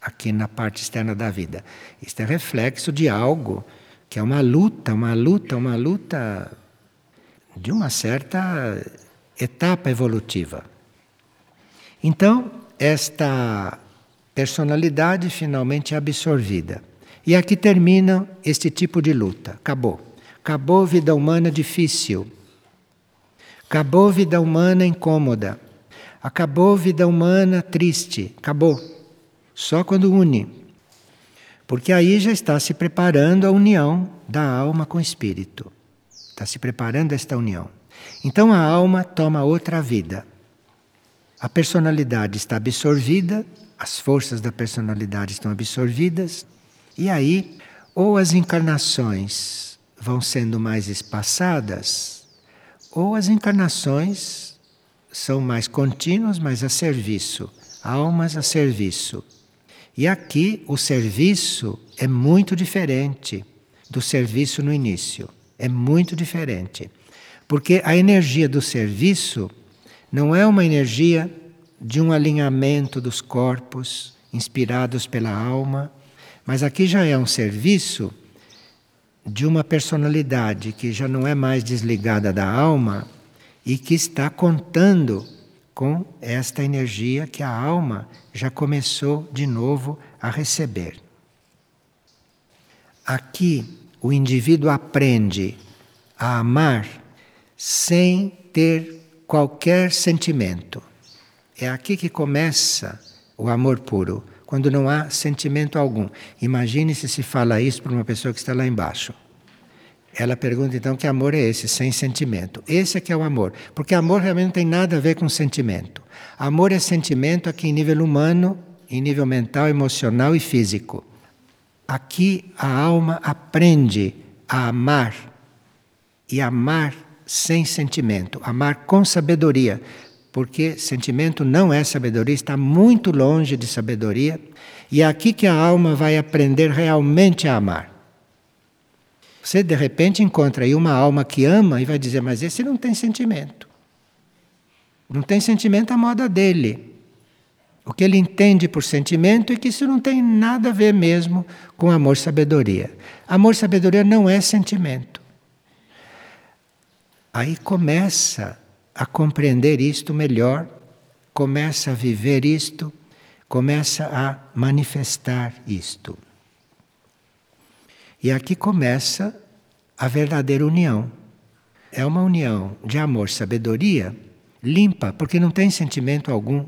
aqui 0.02 0.32
na 0.32 0.48
parte 0.48 0.82
externa 0.82 1.14
da 1.14 1.30
vida. 1.30 1.64
Isto 2.02 2.22
é 2.22 2.26
reflexo 2.26 2.92
de 2.92 3.08
algo 3.08 3.64
que 4.10 4.18
é 4.18 4.24
uma 4.24 4.42
luta, 4.42 4.94
uma 4.94 5.14
luta, 5.14 5.56
uma 5.56 5.76
luta 5.76 6.52
de 7.56 7.72
uma 7.72 7.90
certa 7.90 8.84
etapa 9.40 9.90
evolutiva. 9.90 10.75
Então, 12.08 12.52
esta 12.78 13.80
personalidade 14.36 15.28
finalmente 15.32 15.96
é 15.96 15.98
absorvida. 15.98 16.84
E 17.26 17.36
aqui 17.36 17.58
termina 17.58 18.30
este 18.44 18.70
tipo 18.70 19.02
de 19.02 19.12
luta. 19.12 19.54
Acabou. 19.54 20.00
Acabou 20.38 20.86
vida 20.86 21.16
humana 21.16 21.50
difícil. 21.50 22.32
Acabou 23.68 24.12
vida 24.12 24.40
humana 24.40 24.86
incômoda. 24.86 25.60
Acabou 26.22 26.78
vida 26.78 27.08
humana 27.08 27.64
triste. 27.64 28.36
Acabou. 28.38 28.80
Só 29.56 29.84
quando 29.84 30.14
une. 30.14 30.48
Porque 31.66 31.92
aí 31.92 32.20
já 32.20 32.32
está 32.32 32.60
se 32.60 32.76
preparando 32.76 33.48
a 33.48 33.52
união 33.52 34.08
da 34.30 34.48
alma 34.48 34.86
com 34.86 35.00
o 35.00 35.02
espírito. 35.02 35.72
Está 36.12 36.46
se 36.46 36.60
preparando 36.60 37.14
esta 37.14 37.36
união. 37.36 37.68
Então 38.24 38.54
a 38.54 38.60
alma 38.60 39.04
toma 39.04 39.44
outra 39.44 39.82
vida. 39.82 40.24
A 41.40 41.50
personalidade 41.50 42.38
está 42.38 42.56
absorvida, 42.56 43.46
as 43.78 44.00
forças 44.00 44.40
da 44.40 44.52
personalidade 44.52 45.34
estão 45.34 45.52
absorvidas, 45.52 46.46
e 46.98 47.10
aí, 47.10 47.58
ou 47.94 48.18
as 48.18 48.34
encarnações 48.34 49.78
vão 50.00 50.22
sendo 50.22 50.60
mais 50.60 50.88
espaçadas, 50.88 52.24
ou 52.92 53.16
as 53.16 53.28
encarnações 53.28 54.56
são 55.12 55.42
mais 55.42 55.68
contínuas, 55.68 56.40
mas 56.40 56.64
a 56.64 56.70
serviço, 56.70 57.52
almas 57.84 58.38
a 58.38 58.42
serviço. 58.42 59.24
E 59.98 60.08
aqui 60.08 60.64
o 60.68 60.78
serviço 60.78 61.80
é 61.98 62.08
muito 62.08 62.56
diferente 62.56 63.46
do 63.90 64.02
serviço 64.02 64.62
no 64.62 64.74
início. 64.74 65.30
É 65.58 65.70
muito 65.70 66.16
diferente. 66.16 66.90
Porque 67.48 67.82
a 67.86 67.96
energia 67.96 68.50
do 68.50 68.62
serviço 68.62 69.50
não 70.12 70.36
é 70.36 70.46
uma 70.46 70.64
energia 70.64 71.30
de 71.80 72.02
um 72.02 72.12
alinhamento 72.12 73.02
dos 73.02 73.22
corpos 73.22 74.16
inspirados 74.32 75.08
pela 75.08 75.32
alma, 75.32 75.92
mas 76.46 76.64
aqui 76.64 76.88
já 76.88 77.04
é 77.04 77.18
um 77.18 77.26
serviço 77.26 78.14
de 79.26 79.46
uma 79.46 79.64
personalidade 79.64 80.72
que 80.72 80.92
já 80.92 81.08
não 81.08 81.26
é 81.26 81.34
mais 81.34 81.64
desligada 81.64 82.32
da 82.32 82.50
alma 82.50 83.08
e 83.66 83.78
que 83.78 83.96
está 83.96 84.30
contando 84.30 85.26
com 85.74 86.06
esta 86.22 86.64
energia 86.64 87.28
que 87.28 87.42
a 87.42 87.50
alma 87.50 88.08
já 88.34 88.50
começou 88.50 89.28
de 89.34 89.48
novo 89.48 90.00
a 90.22 90.30
receber. 90.30 90.96
Aqui 93.06 93.66
o 94.02 94.14
indivíduo 94.14 94.70
aprende 94.70 95.58
a 96.18 96.40
amar 96.40 96.88
sem 97.58 98.30
ter 98.54 99.05
qualquer 99.28 99.92
sentimento. 99.92 100.82
É 101.60 101.70
aqui 101.70 101.96
que 101.96 102.10
começa 102.10 103.00
o 103.38 103.50
amor 103.50 103.80
puro, 103.80 104.24
quando 104.46 104.70
não 104.70 104.90
há 104.90 105.10
sentimento 105.10 105.78
algum. 105.78 106.08
Imagine 106.42 106.94
se 106.94 107.08
se 107.08 107.24
fala 107.24 107.62
isso 107.62 107.82
para 107.82 107.92
uma 107.92 108.06
pessoa 108.06 108.34
que 108.34 108.40
está 108.40 108.54
lá 108.54 108.66
embaixo. 108.66 109.14
Ela 110.18 110.38
pergunta 110.38 110.78
então 110.78 110.96
que 110.96 111.08
amor 111.08 111.34
é 111.34 111.40
esse, 111.40 111.68
sem 111.68 111.92
sentimento. 111.92 112.64
Esse 112.68 112.98
é 112.98 113.02
que 113.02 113.12
é 113.12 113.18
o 113.18 113.24
amor, 113.24 113.52
porque 113.74 113.94
amor 113.94 114.22
realmente 114.22 114.46
não 114.46 114.52
tem 114.52 114.66
nada 114.66 114.98
a 114.98 115.00
ver 115.00 115.16
com 115.16 115.28
sentimento. 115.28 116.02
Amor 116.40 116.72
é 116.72 116.80
sentimento 116.80 117.50
aqui 117.50 117.68
em 117.68 117.74
nível 117.74 118.02
humano, 118.02 118.58
em 118.90 119.02
nível 119.02 119.26
mental, 119.26 119.68
emocional 119.68 120.36
e 120.36 120.40
físico. 120.40 121.04
Aqui 121.88 122.52
a 122.58 122.68
alma 122.68 123.20
aprende 123.24 124.16
a 124.48 124.70
amar 124.70 125.14
e 126.32 126.40
amar 126.40 126.94
sem 127.26 127.66
sentimento, 127.66 128.40
amar 128.44 128.86
com 128.86 129.04
sabedoria, 129.04 129.82
porque 130.32 130.78
sentimento 130.78 131.44
não 131.44 131.74
é 131.74 131.84
sabedoria, 131.84 132.36
está 132.36 132.56
muito 132.56 133.12
longe 133.12 133.58
de 133.58 133.66
sabedoria, 133.66 134.40
e 134.92 135.02
é 135.02 135.06
aqui 135.06 135.34
que 135.34 135.48
a 135.48 135.54
alma 135.54 135.96
vai 135.96 136.18
aprender 136.18 136.70
realmente 136.70 137.48
a 137.48 137.56
amar. 137.56 137.92
Você 139.42 139.64
de 139.64 139.76
repente 139.76 140.24
encontra 140.24 140.66
aí 140.66 140.76
uma 140.76 140.92
alma 140.92 141.24
que 141.24 141.46
ama 141.46 141.82
e 141.82 141.86
vai 141.86 141.98
dizer, 141.98 142.22
mas 142.22 142.44
esse 142.44 142.64
não 142.64 142.76
tem 142.76 142.94
sentimento. 142.94 143.68
Não 145.10 145.22
tem 145.22 145.40
sentimento 145.40 145.92
à 145.92 145.98
moda 145.98 146.28
dele. 146.28 146.96
O 147.86 147.94
que 147.94 148.04
ele 148.04 148.18
entende 148.18 148.68
por 148.68 148.84
sentimento 148.84 149.54
é 149.54 149.56
que 149.56 149.68
isso 149.68 149.86
não 149.86 150.00
tem 150.00 150.22
nada 150.22 150.70
a 150.70 150.74
ver 150.74 150.94
mesmo 150.94 151.46
com 151.78 151.92
amor-sabedoria. 151.92 152.92
Amor-sabedoria 153.28 154.04
não 154.04 154.28
é 154.28 154.42
sentimento. 154.42 155.22
Aí 157.36 157.58
começa 157.58 158.58
a 158.94 159.06
compreender 159.06 159.82
isto 159.82 160.14
melhor, 160.14 160.66
começa 161.34 161.92
a 161.92 161.94
viver 161.94 162.46
isto, 162.46 162.94
começa 163.50 164.06
a 164.06 164.40
manifestar 164.58 165.54
isto. 165.68 166.18
E 168.24 168.32
aqui 168.32 168.56
começa 168.56 169.38
a 169.98 170.08
verdadeira 170.08 170.66
união. 170.66 171.12
É 171.92 172.06
uma 172.06 172.24
união 172.24 172.78
de 172.86 172.98
amor-sabedoria 172.98 174.16
limpa, 174.64 175.12
porque 175.12 175.38
não 175.38 175.52
tem 175.52 175.70
sentimento 175.70 176.32
algum. 176.32 176.66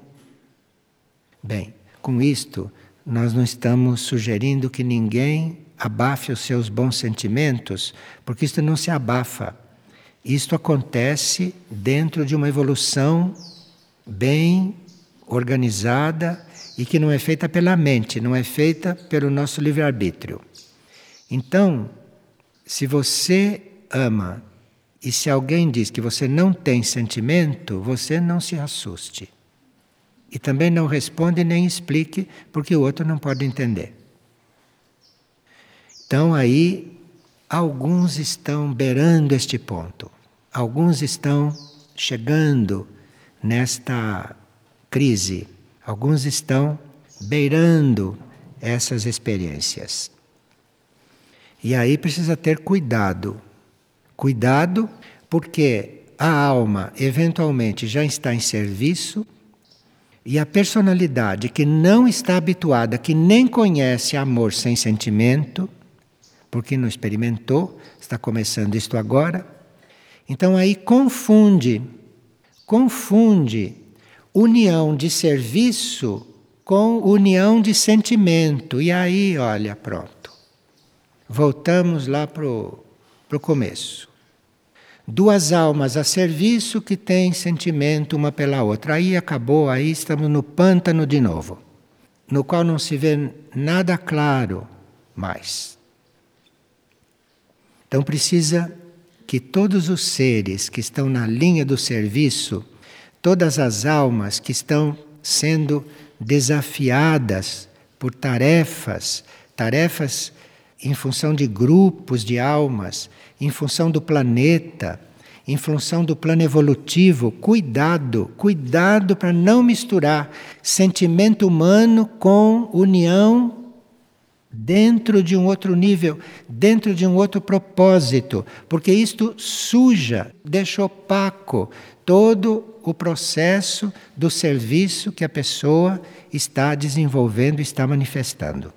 Bem, 1.41 1.73
com 2.01 2.21
isto, 2.21 2.69
nós 3.05 3.33
não 3.33 3.41
estamos 3.41 4.01
sugerindo 4.01 4.69
que 4.69 4.83
ninguém 4.83 5.59
abafe 5.79 6.33
os 6.33 6.41
seus 6.41 6.67
bons 6.67 6.97
sentimentos, 6.97 7.93
porque 8.25 8.43
isto 8.43 8.61
não 8.61 8.75
se 8.75 8.91
abafa. 8.91 9.55
Isto 10.23 10.55
acontece 10.55 11.53
dentro 11.69 12.25
de 12.25 12.35
uma 12.35 12.49
evolução 12.49 13.33
bem 14.05 14.75
organizada 15.25 16.45
e 16.77 16.85
que 16.85 16.99
não 16.99 17.11
é 17.11 17.17
feita 17.17 17.49
pela 17.49 17.75
mente, 17.75 18.21
não 18.21 18.35
é 18.35 18.43
feita 18.43 18.95
pelo 18.95 19.29
nosso 19.29 19.61
livre-arbítrio. 19.61 20.41
Então, 21.29 21.89
se 22.65 22.85
você 22.85 23.61
ama 23.89 24.43
e 25.01 25.11
se 25.11 25.29
alguém 25.29 25.69
diz 25.71 25.89
que 25.89 26.01
você 26.01 26.27
não 26.27 26.51
tem 26.53 26.83
sentimento, 26.83 27.79
você 27.79 28.19
não 28.19 28.39
se 28.39 28.57
assuste. 28.57 29.29
E 30.31 30.37
também 30.37 30.69
não 30.69 30.87
responde 30.87 31.43
nem 31.43 31.65
explique, 31.65 32.27
porque 32.51 32.75
o 32.75 32.81
outro 32.81 33.05
não 33.05 33.17
pode 33.17 33.45
entender. 33.45 33.95
Então 36.05 36.33
aí 36.33 36.96
alguns 37.49 38.17
estão 38.17 38.73
beirando 38.73 39.33
este 39.33 39.57
ponto. 39.57 40.11
Alguns 40.53 41.01
estão 41.01 41.55
chegando 41.95 42.87
nesta 43.41 44.35
crise. 44.89 45.47
Alguns 45.85 46.25
estão 46.25 46.77
beirando 47.21 48.17
essas 48.59 49.05
experiências. 49.05 50.11
E 51.63 51.73
aí 51.75 51.97
precisa 51.97 52.35
ter 52.35 52.59
cuidado. 52.59 53.39
Cuidado, 54.15 54.89
porque 55.29 56.01
a 56.17 56.29
alma 56.29 56.91
eventualmente 56.97 57.87
já 57.87 58.03
está 58.03 58.33
em 58.33 58.39
serviço 58.39 59.25
e 60.25 60.37
a 60.37 60.45
personalidade 60.45 61.47
que 61.47 61.65
não 61.65 62.07
está 62.07 62.35
habituada, 62.35 62.97
que 62.97 63.13
nem 63.13 63.47
conhece 63.47 64.17
amor 64.17 64.51
sem 64.51 64.75
sentimento, 64.75 65.69
porque 66.49 66.77
não 66.77 66.87
experimentou, 66.87 67.79
está 67.99 68.17
começando 68.17 68.75
isto 68.75 68.97
agora. 68.97 69.45
Então 70.27 70.55
aí 70.55 70.75
confunde, 70.75 71.81
confunde 72.65 73.75
união 74.33 74.95
de 74.95 75.09
serviço 75.09 76.25
com 76.63 76.99
união 76.99 77.61
de 77.61 77.73
sentimento. 77.73 78.81
E 78.81 78.91
aí, 78.91 79.37
olha, 79.37 79.75
pronto. 79.75 80.31
Voltamos 81.29 82.07
lá 82.07 82.27
para 82.27 82.45
o 82.45 83.39
começo 83.41 84.07
duas 85.07 85.53
almas 85.53 85.95
a 85.95 86.03
serviço 86.03 86.81
que 86.81 86.97
têm 86.97 87.31
sentimento 87.31 88.15
uma 88.15 88.31
pela 88.31 88.61
outra. 88.61 88.95
Aí 88.95 89.15
acabou, 89.15 89.69
aí 89.69 89.89
estamos 89.89 90.29
no 90.29 90.43
pântano 90.43 91.07
de 91.07 91.21
novo, 91.21 91.59
no 92.29 92.43
qual 92.43 92.63
não 92.63 92.77
se 92.77 92.97
vê 92.97 93.31
nada 93.55 93.97
claro 93.97 94.67
mais. 95.15 95.76
Então 97.87 98.03
precisa 98.03 98.71
que 99.25 99.39
todos 99.39 99.89
os 99.89 100.01
seres 100.03 100.69
que 100.69 100.79
estão 100.79 101.09
na 101.09 101.25
linha 101.25 101.65
do 101.65 101.77
serviço, 101.77 102.63
todas 103.21 103.59
as 103.59 103.85
almas 103.85 104.39
que 104.39 104.51
estão 104.51 104.97
sendo 105.21 105.85
desafiadas 106.19 107.67
por 107.99 108.13
tarefas, 108.13 109.23
tarefas 109.55 110.31
em 110.83 110.93
função 110.93 111.33
de 111.33 111.47
grupos 111.47 112.23
de 112.23 112.39
almas, 112.39 113.09
em 113.39 113.49
função 113.49 113.89
do 113.89 114.01
planeta, 114.01 114.99
em 115.47 115.57
função 115.57 116.03
do 116.03 116.15
plano 116.15 116.43
evolutivo, 116.43 117.31
cuidado, 117.31 118.29
cuidado 118.37 119.15
para 119.15 119.31
não 119.31 119.63
misturar 119.63 120.29
sentimento 120.61 121.47
humano 121.47 122.05
com 122.19 122.69
união 122.73 123.66
dentro 124.59 125.21
de 125.21 125.37
um 125.37 125.45
outro 125.45 125.75
nível, 125.75 126.17
dentro 126.49 126.95
de 126.95 127.05
um 127.05 127.15
outro 127.15 127.39
propósito, 127.39 128.43
porque 128.67 128.91
isto 128.91 129.35
suja, 129.37 130.33
deixa 130.43 130.83
opaco 130.83 131.69
todo 132.03 132.65
o 132.81 132.91
processo 132.91 133.93
do 134.15 134.31
serviço 134.31 135.11
que 135.11 135.23
a 135.23 135.29
pessoa 135.29 136.01
está 136.33 136.73
desenvolvendo, 136.73 137.59
está 137.59 137.85
manifestando. 137.85 138.73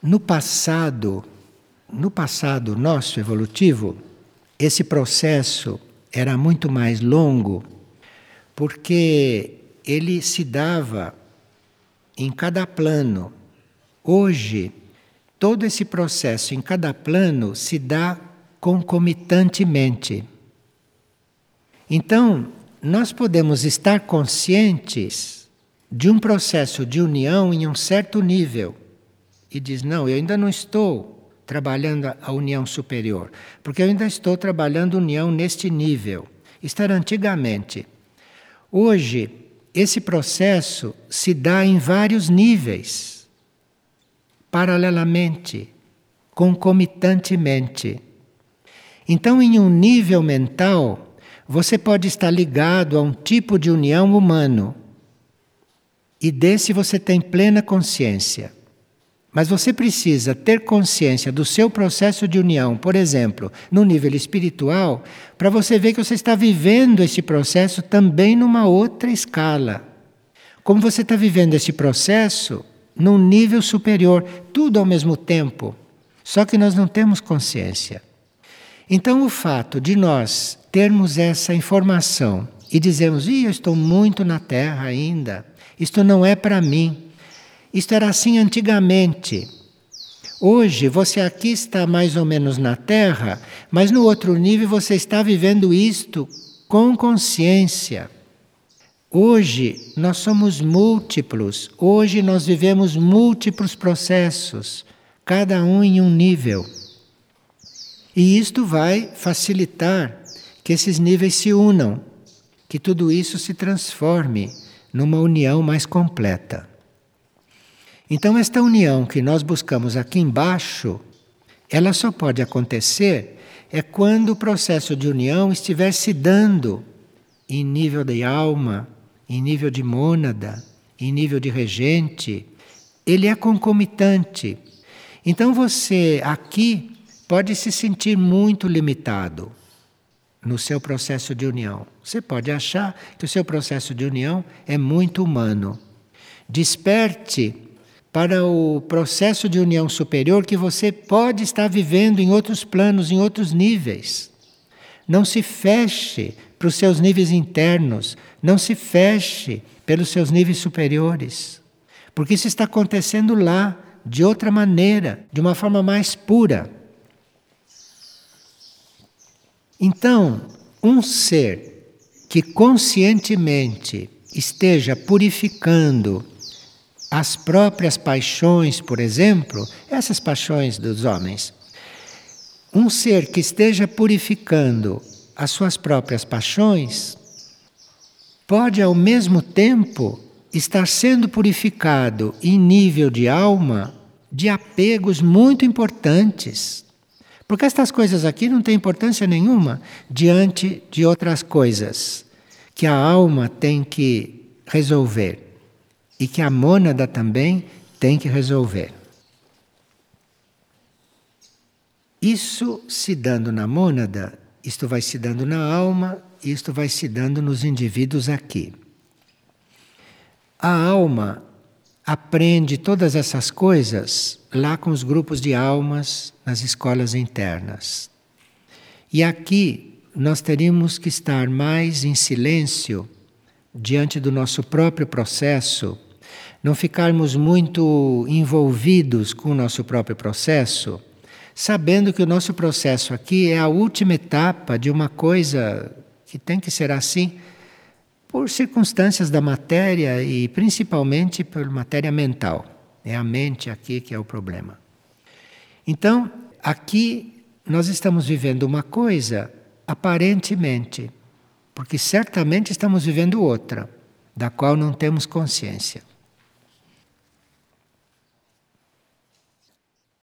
No 0.00 0.20
passado, 0.20 1.24
no 1.92 2.12
passado 2.12 2.76
nosso 2.76 3.18
evolutivo, 3.18 3.96
esse 4.56 4.84
processo 4.84 5.80
era 6.12 6.38
muito 6.38 6.70
mais 6.70 7.00
longo, 7.00 7.64
porque 8.54 9.54
ele 9.84 10.22
se 10.22 10.44
dava 10.44 11.23
em 12.16 12.30
cada 12.30 12.66
plano. 12.66 13.32
Hoje, 14.02 14.72
todo 15.38 15.64
esse 15.64 15.84
processo 15.84 16.54
em 16.54 16.60
cada 16.60 16.92
plano 16.92 17.54
se 17.54 17.78
dá 17.78 18.18
concomitantemente. 18.60 20.24
Então, 21.88 22.48
nós 22.82 23.12
podemos 23.12 23.64
estar 23.64 24.00
conscientes 24.00 25.48
de 25.90 26.10
um 26.10 26.18
processo 26.18 26.84
de 26.84 27.00
união 27.00 27.52
em 27.52 27.66
um 27.66 27.74
certo 27.74 28.20
nível 28.20 28.74
e 29.50 29.60
diz: 29.60 29.82
Não, 29.82 30.08
eu 30.08 30.16
ainda 30.16 30.36
não 30.36 30.48
estou 30.48 31.30
trabalhando 31.46 32.12
a 32.20 32.32
união 32.32 32.64
superior, 32.66 33.30
porque 33.62 33.82
eu 33.82 33.86
ainda 33.86 34.06
estou 34.06 34.36
trabalhando 34.36 34.98
união 34.98 35.30
neste 35.30 35.70
nível. 35.70 36.26
Estar 36.62 36.90
antigamente. 36.90 37.86
Hoje, 38.72 39.30
esse 39.74 40.00
processo 40.00 40.94
se 41.10 41.34
dá 41.34 41.66
em 41.66 41.78
vários 41.78 42.28
níveis, 42.28 43.26
paralelamente, 44.50 45.68
concomitantemente. 46.30 48.00
Então, 49.08 49.42
em 49.42 49.58
um 49.58 49.68
nível 49.68 50.22
mental, 50.22 51.16
você 51.46 51.76
pode 51.76 52.06
estar 52.06 52.30
ligado 52.30 52.96
a 52.96 53.02
um 53.02 53.12
tipo 53.12 53.58
de 53.58 53.70
união 53.70 54.16
humano, 54.16 54.74
e 56.20 56.30
desse 56.30 56.72
você 56.72 56.98
tem 56.98 57.20
plena 57.20 57.60
consciência. 57.60 58.52
Mas 59.34 59.48
você 59.48 59.72
precisa 59.72 60.32
ter 60.32 60.60
consciência 60.60 61.32
do 61.32 61.44
seu 61.44 61.68
processo 61.68 62.28
de 62.28 62.38
união, 62.38 62.76
por 62.76 62.94
exemplo, 62.94 63.50
no 63.68 63.82
nível 63.84 64.14
espiritual, 64.14 65.02
para 65.36 65.50
você 65.50 65.76
ver 65.76 65.92
que 65.92 66.02
você 66.02 66.14
está 66.14 66.36
vivendo 66.36 67.02
esse 67.02 67.20
processo 67.20 67.82
também 67.82 68.36
numa 68.36 68.64
outra 68.64 69.10
escala. 69.10 69.82
Como 70.62 70.80
você 70.80 71.02
está 71.02 71.16
vivendo 71.16 71.54
esse 71.54 71.72
processo 71.72 72.64
num 72.94 73.18
nível 73.18 73.60
superior, 73.60 74.22
tudo 74.52 74.78
ao 74.78 74.86
mesmo 74.86 75.16
tempo. 75.16 75.74
Só 76.22 76.44
que 76.44 76.56
nós 76.56 76.76
não 76.76 76.86
temos 76.86 77.20
consciência. 77.20 78.00
Então, 78.88 79.26
o 79.26 79.28
fato 79.28 79.80
de 79.80 79.96
nós 79.96 80.56
termos 80.70 81.18
essa 81.18 81.52
informação 81.52 82.46
e 82.70 82.78
dizermos, 82.78 83.26
Ih, 83.26 83.46
eu 83.46 83.50
estou 83.50 83.74
muito 83.74 84.24
na 84.24 84.38
Terra 84.38 84.84
ainda, 84.84 85.44
isto 85.78 86.04
não 86.04 86.24
é 86.24 86.36
para 86.36 86.60
mim. 86.60 87.03
Isto 87.74 87.92
era 87.92 88.08
assim 88.08 88.38
antigamente. 88.38 89.48
Hoje 90.40 90.86
você 90.88 91.20
aqui 91.20 91.48
está 91.48 91.88
mais 91.88 92.14
ou 92.14 92.24
menos 92.24 92.56
na 92.56 92.76
Terra, 92.76 93.42
mas 93.68 93.90
no 93.90 94.04
outro 94.04 94.36
nível 94.36 94.68
você 94.68 94.94
está 94.94 95.24
vivendo 95.24 95.74
isto 95.74 96.28
com 96.68 96.96
consciência. 96.96 98.08
Hoje 99.10 99.92
nós 99.96 100.18
somos 100.18 100.60
múltiplos, 100.60 101.68
hoje 101.76 102.22
nós 102.22 102.46
vivemos 102.46 102.96
múltiplos 102.96 103.74
processos, 103.74 104.84
cada 105.24 105.64
um 105.64 105.82
em 105.82 106.00
um 106.00 106.10
nível. 106.10 106.64
E 108.14 108.38
isto 108.38 108.64
vai 108.64 109.10
facilitar 109.16 110.16
que 110.62 110.72
esses 110.72 111.00
níveis 111.00 111.34
se 111.34 111.52
unam, 111.52 112.00
que 112.68 112.78
tudo 112.78 113.10
isso 113.10 113.36
se 113.36 113.52
transforme 113.52 114.52
numa 114.92 115.18
união 115.18 115.60
mais 115.60 115.84
completa. 115.84 116.72
Então, 118.08 118.36
esta 118.36 118.62
união 118.62 119.06
que 119.06 119.22
nós 119.22 119.42
buscamos 119.42 119.96
aqui 119.96 120.18
embaixo, 120.18 121.00
ela 121.70 121.92
só 121.92 122.12
pode 122.12 122.42
acontecer 122.42 123.40
é 123.72 123.82
quando 123.82 124.30
o 124.30 124.36
processo 124.36 124.94
de 124.94 125.08
união 125.08 125.50
estiver 125.50 125.92
se 125.92 126.12
dando 126.12 126.84
em 127.48 127.64
nível 127.64 128.04
de 128.04 128.22
alma, 128.22 128.86
em 129.28 129.42
nível 129.42 129.70
de 129.70 129.82
mônada, 129.82 130.62
em 130.98 131.10
nível 131.10 131.40
de 131.40 131.50
regente, 131.50 132.46
ele 133.04 133.26
é 133.26 133.34
concomitante. 133.34 134.56
Então 135.26 135.52
você 135.52 136.20
aqui 136.22 136.92
pode 137.26 137.56
se 137.56 137.72
sentir 137.72 138.16
muito 138.16 138.68
limitado 138.68 139.50
no 140.44 140.58
seu 140.58 140.80
processo 140.80 141.34
de 141.34 141.46
união. 141.46 141.86
Você 142.02 142.20
pode 142.20 142.50
achar 142.50 142.94
que 143.18 143.24
o 143.24 143.28
seu 143.28 143.44
processo 143.44 143.94
de 143.94 144.04
união 144.04 144.44
é 144.66 144.78
muito 144.78 145.24
humano. 145.24 145.78
Desperte 146.48 147.54
para 148.14 148.44
o 148.46 148.80
processo 148.82 149.48
de 149.48 149.58
união 149.58 149.88
superior 149.88 150.46
que 150.46 150.56
você 150.56 150.92
pode 150.92 151.42
estar 151.42 151.68
vivendo 151.68 152.20
em 152.20 152.30
outros 152.30 152.62
planos, 152.62 153.10
em 153.10 153.20
outros 153.20 153.52
níveis. 153.52 154.30
Não 155.06 155.24
se 155.24 155.42
feche 155.42 156.32
para 156.56 156.68
os 156.68 156.76
seus 156.76 157.00
níveis 157.00 157.32
internos, 157.32 158.16
não 158.40 158.56
se 158.56 158.76
feche 158.76 159.64
pelos 159.84 160.10
seus 160.10 160.30
níveis 160.30 160.58
superiores, 160.58 161.60
porque 162.14 162.34
isso 162.34 162.46
está 162.46 162.62
acontecendo 162.62 163.34
lá 163.34 163.76
de 164.06 164.22
outra 164.22 164.48
maneira, 164.48 165.26
de 165.32 165.40
uma 165.40 165.56
forma 165.56 165.82
mais 165.82 166.14
pura. 166.14 166.70
Então, 169.80 170.40
um 170.80 171.02
ser 171.02 171.96
que 172.28 172.42
conscientemente 172.42 174.08
esteja 174.32 174.94
purificando 174.94 176.24
as 177.16 177.36
próprias 177.36 177.96
paixões, 177.96 178.80
por 178.80 178.98
exemplo, 178.98 179.64
essas 179.88 180.18
paixões 180.18 180.78
dos 180.78 181.04
homens, 181.04 181.54
um 182.74 182.90
ser 182.90 183.30
que 183.30 183.38
esteja 183.38 183.86
purificando 183.86 185.00
as 185.36 185.52
suas 185.52 185.76
próprias 185.76 186.24
paixões, 186.24 187.16
pode 188.48 188.82
ao 188.82 188.96
mesmo 188.96 189.40
tempo 189.40 190.18
estar 190.52 190.88
sendo 190.88 191.28
purificado 191.28 192.34
em 192.42 192.58
nível 192.58 193.08
de 193.10 193.28
alma 193.28 193.94
de 194.30 194.48
apegos 194.48 195.22
muito 195.22 195.64
importantes. 195.64 196.84
Porque 197.46 197.64
estas 197.64 197.92
coisas 197.92 198.24
aqui 198.24 198.48
não 198.48 198.60
têm 198.60 198.74
importância 198.74 199.24
nenhuma 199.24 199.80
diante 200.10 200.82
de 200.90 201.06
outras 201.06 201.44
coisas 201.44 202.24
que 202.74 202.88
a 202.88 202.96
alma 202.96 203.48
tem 203.48 203.84
que 203.84 204.50
resolver 204.66 205.43
e 206.18 206.26
que 206.28 206.42
a 206.42 206.50
mônada 206.50 207.06
também 207.06 207.64
tem 207.98 208.18
que 208.18 208.28
resolver. 208.28 208.92
Isso 212.20 212.82
se 212.88 213.14
dando 213.14 213.52
na 213.52 213.66
mônada, 213.66 214.38
isto 214.64 214.88
vai 214.88 215.02
se 215.02 215.18
dando 215.18 215.44
na 215.44 215.62
alma, 215.62 216.22
isto 216.42 216.72
vai 216.72 216.88
se 216.88 217.06
dando 217.06 217.42
nos 217.42 217.64
indivíduos 217.64 218.28
aqui. 218.28 218.72
A 220.58 220.74
alma 220.74 221.42
aprende 222.06 222.78
todas 222.78 223.14
essas 223.14 223.50
coisas 223.50 224.38
lá 224.52 224.76
com 224.76 224.90
os 224.90 225.02
grupos 225.02 225.40
de 225.40 225.54
almas 225.54 226.32
nas 226.44 226.62
escolas 226.62 227.14
internas. 227.14 228.10
E 229.12 229.22
aqui 229.22 230.00
nós 230.14 230.40
teríamos 230.40 230.96
que 230.96 231.08
estar 231.08 231.48
mais 231.48 232.04
em 232.04 232.14
silêncio 232.14 233.08
diante 233.74 234.20
do 234.20 234.30
nosso 234.30 234.62
próprio 234.62 235.06
processo, 235.06 235.98
não 236.64 236.74
ficarmos 236.74 237.36
muito 237.36 238.24
envolvidos 238.26 239.34
com 239.34 239.50
o 239.50 239.54
nosso 239.54 239.84
próprio 239.84 240.16
processo, 240.16 240.98
sabendo 241.54 242.10
que 242.10 242.22
o 242.22 242.26
nosso 242.26 242.54
processo 242.54 243.12
aqui 243.12 243.50
é 243.50 243.58
a 243.58 243.68
última 243.68 244.14
etapa 244.14 244.78
de 244.78 244.90
uma 244.90 245.10
coisa 245.10 245.94
que 246.24 246.38
tem 246.38 246.58
que 246.58 246.70
ser 246.70 246.90
assim 246.90 247.38
por 248.26 248.48
circunstâncias 248.48 249.28
da 249.28 249.42
matéria 249.42 250.22
e 250.22 250.48
principalmente 250.48 251.44
por 251.44 251.68
matéria 251.68 252.10
mental. 252.10 252.64
É 253.04 253.14
a 253.14 253.22
mente 253.22 253.68
aqui 253.68 254.00
que 254.00 254.14
é 254.14 254.18
o 254.18 254.24
problema. 254.24 254.78
Então, 255.86 256.32
aqui 256.62 257.44
nós 257.66 257.88
estamos 257.88 258.26
vivendo 258.26 258.62
uma 258.62 258.82
coisa 258.82 259.52
aparentemente, 259.86 261.10
porque 261.74 261.98
certamente 261.98 262.72
estamos 262.72 263.04
vivendo 263.04 263.42
outra, 263.42 263.90
da 264.34 264.48
qual 264.48 264.74
não 264.74 264.94
temos 264.94 265.26
consciência. 265.26 266.13